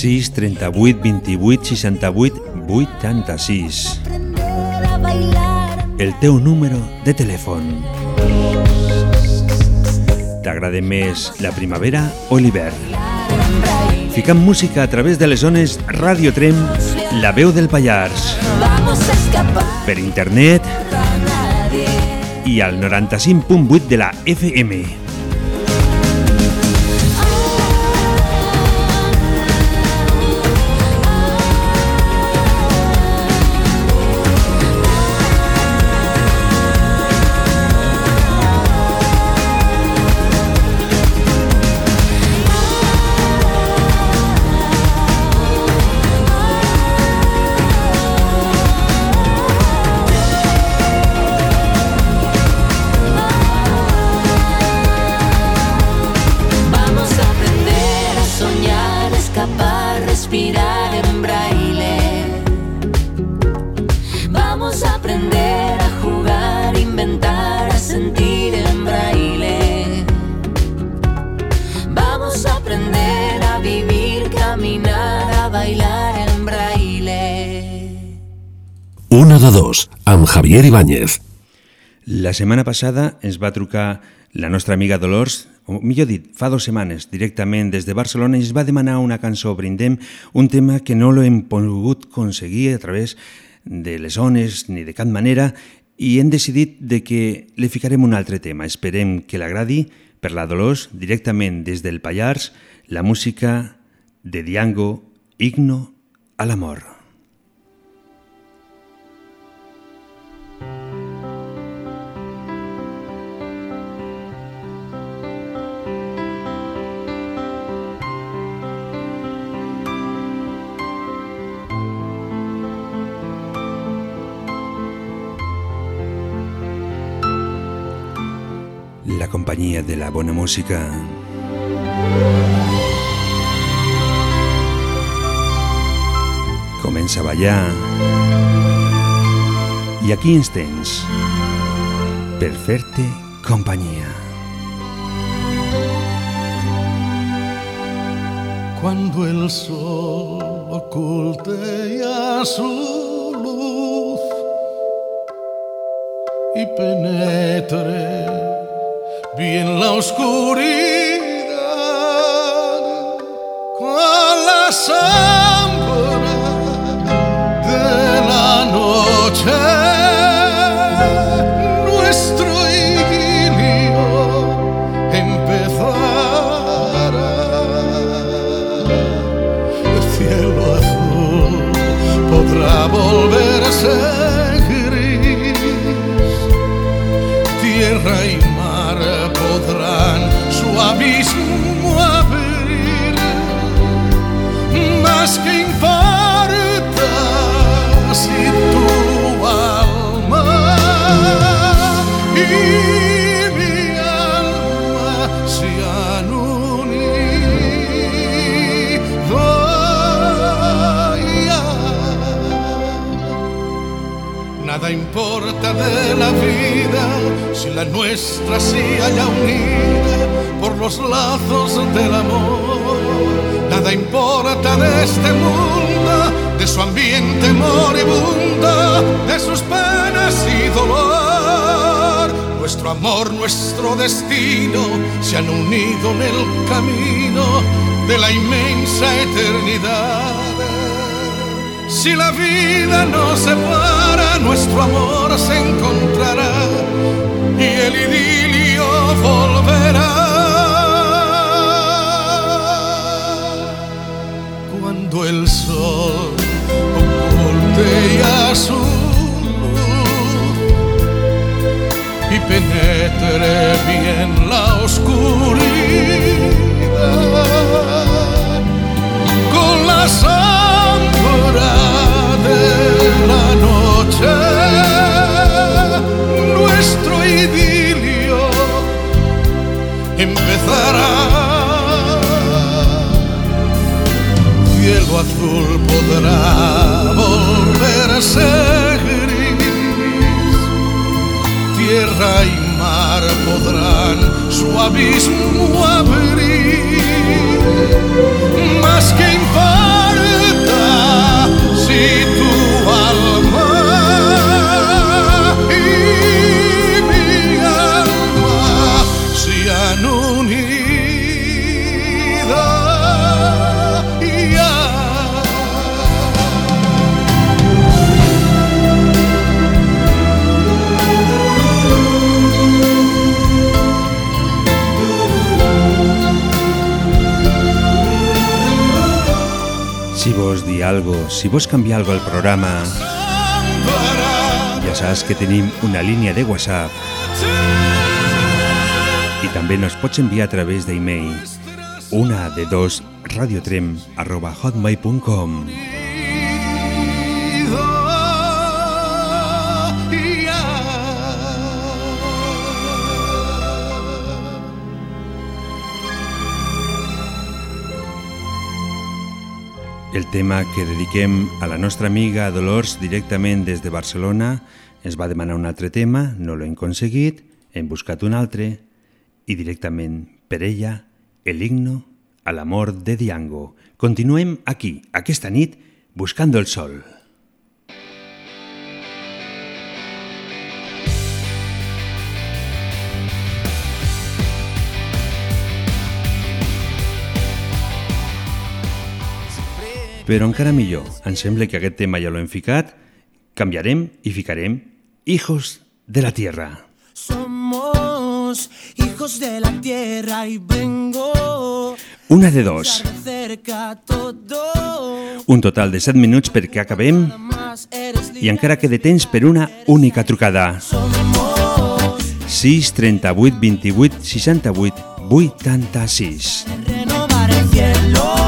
6 0.00 0.32
38 0.32 0.98
28 1.02 1.64
68 1.76 2.42
86 2.66 4.00
a 4.88 4.96
bailar. 4.96 5.86
el 5.98 6.14
teu 6.20 6.38
número 6.40 6.78
de 7.04 7.12
telèfon. 7.12 7.66
T'agrada 10.40 10.80
més 10.80 11.26
la 11.44 11.52
primavera 11.52 12.06
o 12.32 12.38
l'hivern? 12.40 12.96
Ficant 14.14 14.40
música 14.40 14.86
a 14.86 14.88
través 14.88 15.20
de 15.20 15.28
les 15.28 15.44
zones 15.44 15.76
Radio 16.00 16.32
Trem, 16.32 16.56
la 17.20 17.34
veu 17.36 17.52
del 17.52 17.68
Pallars, 17.68 18.32
per 19.84 19.98
internet 20.00 20.64
i 22.48 22.62
al 22.64 22.80
95.8 22.80 23.84
de 23.92 24.00
la 24.00 24.14
FM. 24.24 25.09
Ibáñez. 80.70 81.20
La 82.06 82.30
setmana 82.30 82.62
passada 82.62 83.18
ens 83.26 83.40
va 83.42 83.50
trucar 83.50 84.02
la 84.30 84.46
nostra 84.48 84.76
amiga 84.78 85.00
Dolors, 85.02 85.48
o 85.66 85.80
millor 85.82 86.06
dit, 86.06 86.28
fa 86.38 86.46
dues 86.46 86.68
setmanes, 86.68 87.08
directament 87.10 87.72
des 87.74 87.88
de 87.88 87.96
Barcelona, 87.98 88.38
i 88.38 88.44
ens 88.44 88.52
va 88.54 88.62
demanar 88.62 89.00
una 89.02 89.18
cançó 89.18 89.56
Brindem, 89.58 89.96
un 90.30 90.46
tema 90.46 90.78
que 90.78 90.94
no 90.94 91.10
l'hem 91.10 91.40
pogut 91.50 92.06
aconseguir 92.06 92.76
a 92.76 92.78
través 92.78 93.16
de 93.64 93.96
les 93.98 94.14
zones 94.14 94.68
ni 94.70 94.86
de 94.86 94.94
cap 94.94 95.10
manera, 95.10 95.48
i 95.98 96.20
hem 96.22 96.30
decidit 96.30 96.78
de 96.78 97.02
que 97.02 97.50
li 97.58 97.72
ficarem 97.72 98.06
un 98.06 98.14
altre 98.14 98.38
tema. 98.38 98.62
Esperem 98.62 99.24
que 99.26 99.42
l'agradi 99.42 99.88
per 100.22 100.30
la 100.30 100.46
Dolors, 100.46 100.86
directament 100.94 101.64
des 101.66 101.82
del 101.82 101.98
Pallars, 101.98 102.52
la 102.86 103.02
música 103.02 103.74
de 104.22 104.46
Diango, 104.46 105.02
Igno 105.34 105.82
a 106.38 106.46
l'amor. 106.46 106.89
La 129.30 129.32
companyia 129.32 129.80
de 129.80 129.94
la 129.94 130.10
bona 130.10 130.32
música. 130.32 130.80
Comença 136.82 137.20
a 137.20 137.22
ballar. 137.22 137.70
I 140.02 140.10
aquí 140.10 140.34
ens 140.34 140.50
tens 140.50 140.96
per 142.40 142.50
fer-te 142.66 143.06
companyia. 143.46 144.10
Cuando 148.82 149.28
el 149.28 149.46
sol 149.46 150.42
oculte 150.74 152.00
ya 152.02 152.42
su 152.42 152.66
luz 153.46 154.26
y 156.56 156.66
penetre 156.74 158.29
bien 159.40 159.80
la 159.80 159.92
oscuridad 159.92 161.09
de 215.88 216.14
la 216.14 216.30
vida 216.30 217.04
si 217.54 217.70
la 217.70 217.84
nuestra 217.84 218.60
se 218.60 218.98
halla 219.00 219.26
unida 219.26 220.60
por 220.60 220.76
los 220.76 220.98
lazos 220.98 221.76
del 221.94 222.14
amor. 222.14 222.98
Nada 223.70 223.92
importa 223.92 224.76
de 224.76 225.04
este 225.04 225.32
mundo, 225.32 226.58
de 226.58 226.66
su 226.66 226.80
ambiente 226.82 227.52
moribundo, 227.52 229.02
de 229.26 229.38
sus 229.38 229.60
penas 229.62 230.46
y 230.46 230.68
dolor. 230.68 232.30
Nuestro 232.58 232.90
amor, 232.90 233.32
nuestro 233.32 233.96
destino 233.96 234.82
se 235.22 235.38
han 235.38 235.48
unido 235.48 236.10
en 236.12 236.22
el 236.22 236.68
camino 236.68 237.44
de 238.06 238.18
la 238.18 238.30
inmensa 238.30 239.06
eternidad. 239.22 240.79
Si 241.90 242.14
la 242.14 242.30
vida 242.30 243.04
nos 243.04 243.40
separa, 243.40 244.38
nuestro 244.38 244.82
amor 244.82 245.36
se 245.36 245.58
encontrará 245.58 246.52
y 247.58 247.64
el 247.64 247.94
idilio 248.06 248.86
volverá. 249.20 250.12
Cuando 254.80 255.24
el 255.24 255.48
sol 255.48 256.36
oculte 256.96 258.18
ya 258.22 258.54
su 258.54 258.74
luz 258.74 259.90
y 262.30 262.38
penetre 262.38 263.72
bien 263.88 264.48
la 264.48 264.76
oscuridad 264.76 266.20
con 269.52 269.86
la 269.88 270.08
sombra 270.08 271.79
de 272.46 272.58
la 273.30 273.46
noche 273.66 274.34
nuestro 276.58 277.14
idilio 277.24 278.40
empezará. 280.18 281.12
Cielo 284.72 285.14
azul 285.24 285.68
podrá 285.90 286.42
volverse 287.14 288.48
gris 289.04 289.40
tierra 291.76 292.34
y 292.44 292.46
mar 292.78 293.22
podrán 293.46 294.18
su 294.50 294.68
abismo 294.80 295.84
abrir. 295.84 297.00
Más 298.82 299.12
que 299.14 299.26
importa 299.40 300.84
si 301.84 302.02
Si 330.20 330.34
vos 330.34 330.66
di 330.66 330.82
algo, 330.82 331.30
si 331.30 331.48
vos 331.48 331.66
canvia 331.66 331.96
algo 331.96 332.12
al 332.12 332.20
programa, 332.20 332.84
ja 334.90 334.96
saps 334.98 335.20
que 335.22 335.36
tenim 335.38 335.68
una 335.86 336.00
línia 336.02 336.32
de 336.34 336.42
WhatsApp. 336.42 336.90
I 339.46 339.50
també 339.54 339.78
nos 339.78 339.94
pots 340.02 340.18
enviar 340.18 340.48
a 340.48 340.50
través 340.50 340.88
d'e-mail 340.88 341.30
una 342.10 342.48
de 342.56 342.66
dos 342.66 342.98
radiotrem 343.36 343.94
arroba 344.18 344.50
hotmail.com 344.50 345.60
El 360.12 360.28
tema 360.32 360.64
que 360.74 360.84
dediquem 360.84 361.46
a 361.62 361.68
la 361.70 361.78
nostra 361.78 362.08
amiga 362.10 362.48
Dolors 362.50 362.96
directament 362.98 363.62
des 363.62 363.78
de 363.78 363.92
Barcelona 363.94 364.56
ens 365.06 365.14
va 365.14 365.28
demanar 365.30 365.54
un 365.54 365.68
altre 365.70 365.86
tema, 365.94 366.34
no 366.34 366.56
l'hem 366.58 366.74
aconseguit, 366.74 367.44
hem 367.70 367.86
buscat 367.86 368.24
un 368.26 368.34
altre 368.34 368.66
i 369.46 369.54
directament 369.54 370.24
per 370.50 370.64
ella 370.66 370.96
el 371.46 371.62
himno 371.62 372.00
a 372.42 372.50
l'amor 372.50 372.90
de 373.06 373.14
Diango. 373.22 373.76
Continuem 374.02 374.58
aquí, 374.66 374.96
aquesta 375.14 375.46
nit, 375.46 375.78
buscando 376.18 376.58
el 376.58 376.66
sol. 376.66 377.19
Però 390.30 390.46
encara 390.46 390.70
millor, 390.70 391.02
em 391.26 391.34
sembla 391.34 391.66
que 391.66 391.74
aquest 391.80 391.96
tema 391.98 392.20
ja 392.22 392.30
l'hem 392.30 392.46
ficat, 392.46 392.92
canviarem 393.58 394.04
i 394.22 394.30
ficarem 394.30 394.76
Hijos 395.26 395.80
de 396.06 396.22
la 396.22 396.30
Tierra. 396.30 396.68
Somos 397.12 398.70
hijos 398.94 399.40
de 399.40 399.58
la 399.58 399.72
tierra 399.80 400.46
y 400.46 400.58
vengo 400.58 401.96
Una 402.28 402.50
de 402.52 402.62
dos. 402.62 403.02
Un 405.46 405.60
total 405.60 405.90
de 405.90 405.98
7 405.98 406.14
minuts 406.16 406.54
perquè 406.54 406.84
acabem 406.84 407.26
i 408.38 408.52
encara 408.54 408.78
queda 408.78 409.02
temps 409.02 409.26
per 409.26 409.42
una 409.50 409.66
única 409.90 410.22
trucada. 410.22 410.78
6 412.46 412.92
38 412.94 413.58
28 413.58 414.22
68 414.22 415.26
86. 415.28 416.66
Renovar 416.86 417.50
el 417.50 417.68
cielo, 417.74 418.39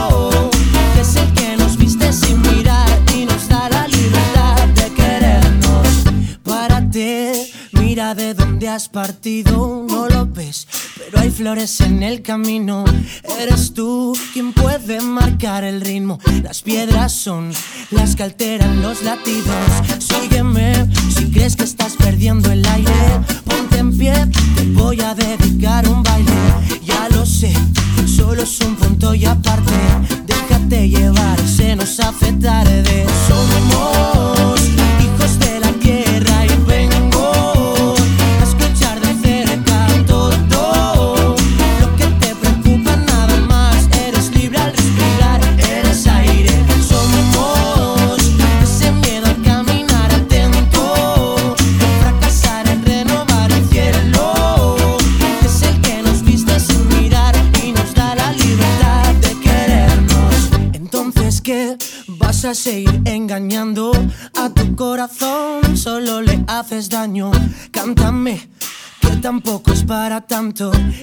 de 8.14 8.34
dónde 8.34 8.68
has 8.68 8.88
partido, 8.88 9.86
no 9.88 10.08
lo 10.08 10.26
ves, 10.26 10.66
pero 10.96 11.20
hay 11.20 11.30
flores 11.30 11.80
en 11.80 12.02
el 12.02 12.20
camino. 12.20 12.84
Eres 13.40 13.72
tú 13.72 14.16
quien 14.32 14.52
puede 14.52 15.00
marcar 15.00 15.64
el 15.64 15.80
ritmo. 15.80 16.18
Las 16.42 16.62
piedras 16.62 17.12
son 17.12 17.52
las 17.90 18.14
que 18.14 18.24
alteran 18.24 18.82
los 18.82 19.02
latidos. 19.02 19.56
Sígueme 19.98 20.90
si 21.14 21.30
crees 21.30 21.56
que 21.56 21.64
estás 21.64 21.94
perdiendo 21.94 22.50
el 22.50 22.66
aire. 22.66 22.92
Ponte 23.44 23.78
en 23.78 23.96
pie, 23.96 24.14
te 24.56 24.64
voy 24.72 25.00
a 25.00 25.14
dedicar 25.14 25.88
un 25.88 26.02
baile. 26.02 26.32
Ya 26.84 27.08
lo 27.10 27.24
sé, 27.24 27.54
solo 28.06 28.42
es 28.42 28.60
un 28.60 28.76
punto 28.76 29.14
y 29.14 29.24
aparte. 29.24 29.72
Déjate 30.26 30.88
llevar, 30.88 31.38
se 31.48 31.76
nos 31.76 31.98
hace 32.00 32.32
tarde. 32.34 33.06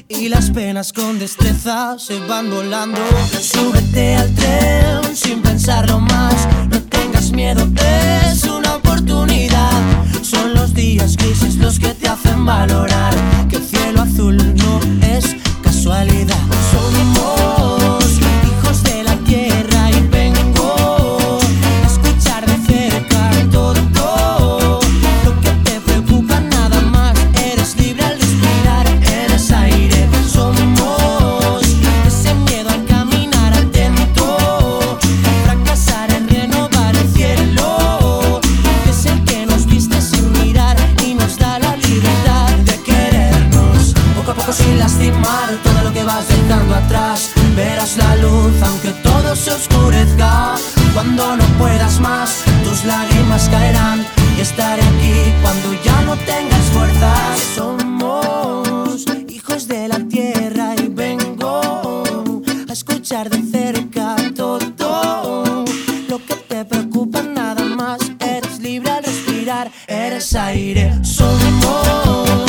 Y 0.08 0.30
las 0.30 0.52
penas 0.52 0.94
con 0.94 1.18
destreza 1.18 1.98
se 1.98 2.20
van 2.28 2.52
volando. 2.52 3.00
Súbete 3.42 4.16
al 4.16 4.36
tren 4.36 5.16
sin 5.16 5.42
pensarlo 5.42 6.00
más, 6.00 6.48
no 6.70 6.80
tengas 6.84 7.32
miedo, 7.32 7.68
es 8.30 8.44
una 8.44 8.76
oportunidad. 8.76 9.72
Son 10.22 10.54
los 10.54 10.74
días 10.76 11.18
grises 11.18 11.56
los 11.56 11.80
que 11.80 11.96
te 11.96 12.08
hacen 12.08 12.46
valorar 12.46 13.19
eres 69.88 70.36
aire. 70.36 70.94
Somos 71.04 72.49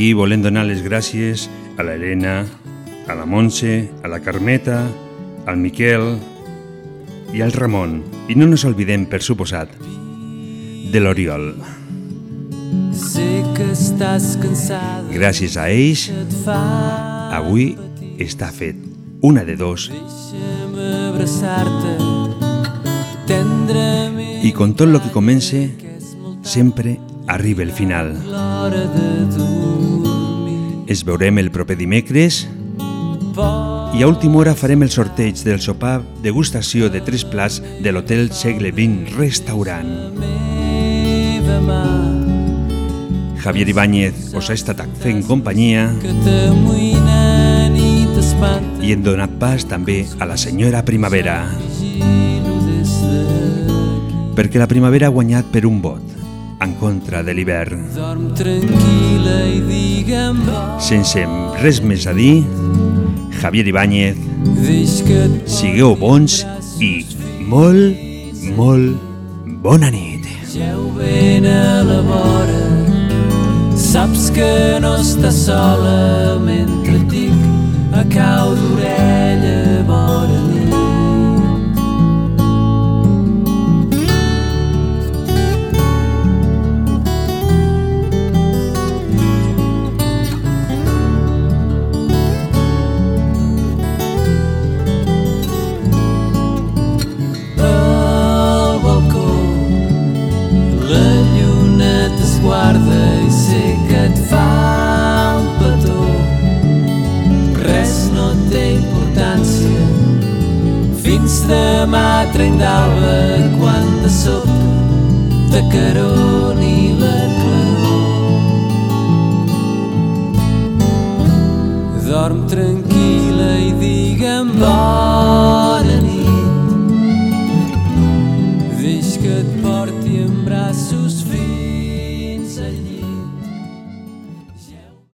Des 0.00 0.06
d'aquí 0.06 0.16
volem 0.16 0.40
donar 0.40 0.62
les 0.64 0.80
gràcies 0.80 1.42
a 1.76 1.84
la 1.84 1.92
Helena, 1.92 2.46
a 3.04 3.12
la 3.12 3.26
Montse, 3.28 3.90
a 4.00 4.08
la 4.08 4.22
Carmeta, 4.24 4.88
al 5.44 5.58
Miquel 5.60 6.16
i 7.36 7.42
al 7.44 7.52
Ramon. 7.52 7.98
I 8.32 8.34
no 8.34 8.46
nos 8.48 8.64
oblidem, 8.64 9.04
per 9.04 9.20
suposat, 9.20 9.68
de 10.88 11.02
l'Oriol. 11.04 11.52
Sé 12.96 13.44
que 13.52 13.66
estàs 13.74 14.38
cansada. 14.40 15.04
Gràcies 15.12 15.58
a 15.60 15.68
ells, 15.68 16.06
avui 17.36 17.76
està 18.16 18.48
fet 18.56 18.80
una 19.20 19.44
de 19.44 19.58
dos 19.60 19.90
abraçar-te 20.80 21.92
tendrament 23.28 24.48
i 24.48 24.54
con 24.56 24.72
tot 24.72 24.88
lo 24.88 25.04
que 25.04 25.12
comença 25.12 25.60
sempre 26.40 26.96
arriba 27.28 27.62
el 27.62 27.76
final. 27.76 28.16
l'hora 28.24 28.88
de 28.96 29.08
dormir. 29.36 29.79
Es 30.90 31.04
veurem 31.06 31.38
el 31.38 31.52
proper 31.54 31.76
dimecres. 31.78 32.48
I 33.94 34.02
a 34.02 34.08
última 34.08 34.40
hora 34.40 34.56
farem 34.58 34.82
el 34.82 34.90
sorteig 34.90 35.38
del 35.46 35.60
sopar 35.62 36.00
degustació 36.24 36.88
de 36.90 36.98
tres 37.06 37.22
plats 37.22 37.60
de 37.62 37.92
l'Hotel 37.94 38.32
Segle 38.34 38.72
XX 38.74 39.14
Restaurant. 39.14 39.86
Javier 43.38 43.70
Ibáñez 43.70 44.34
us 44.34 44.50
ha 44.50 44.58
estat 44.58 44.82
fent 44.98 45.22
companyia. 45.30 45.86
I 48.82 48.90
hem 48.90 49.06
donat 49.06 49.38
pas 49.38 49.62
també 49.70 50.02
a 50.18 50.26
la 50.26 50.34
senyora 50.34 50.82
Primavera. 50.82 51.44
Perquè 54.34 54.58
la 54.58 54.66
primavera 54.66 55.06
ha 55.06 55.14
guanyat 55.14 55.54
per 55.54 55.68
un 55.70 55.78
vot 55.84 56.09
en 56.60 56.74
contra 56.80 57.22
de 57.22 57.34
l'hivern. 57.36 57.86
Dorm 57.96 58.30
tranquil·la 58.38 59.38
i 59.48 59.60
digue'm 59.66 60.42
Sense 60.80 61.24
res 61.60 61.80
més 61.82 62.06
a 62.06 62.14
dir, 62.16 62.42
Javier 63.40 63.66
Ibáñez, 63.72 64.20
sigueu 65.48 65.96
bons 65.96 66.42
i 66.80 66.94
molt, 67.48 67.96
molt 68.56 68.96
bona 69.64 69.90
nit. 69.90 70.28
Geu 70.50 70.88
ben 70.96 71.44
a 71.46 71.82
la 71.86 72.00
vora 72.02 72.60
Saps 73.78 74.28
que 74.34 74.78
no 74.82 74.96
estàs 74.98 75.38
sola 75.46 76.36
mentre 76.42 76.98
dic 77.10 77.94
a 77.94 78.02
cau 78.10 78.52
d'orella 78.58 78.99
guarda 102.50 103.02
i 103.22 103.30
sé 103.30 103.62
que 103.86 103.98
et 104.08 104.18
fa 104.30 104.46
un 105.38 105.46
petó. 105.60 106.02
Res 107.62 107.92
no 108.14 108.26
té 108.50 108.64
importància 108.74 109.84
fins 111.04 111.36
demà 111.50 112.08
trenc 112.34 112.58
d'alba 112.58 113.18
quan 113.60 113.86
de 114.02 114.10
sobte 114.16 115.52
t'acaroni 115.52 116.74
la 117.02 117.18
claror. 117.38 118.42
Dorm 122.10 122.40
tranquil·la 122.50 123.52
i 123.68 123.70
digue'm 123.84 124.48
bona 124.58 125.79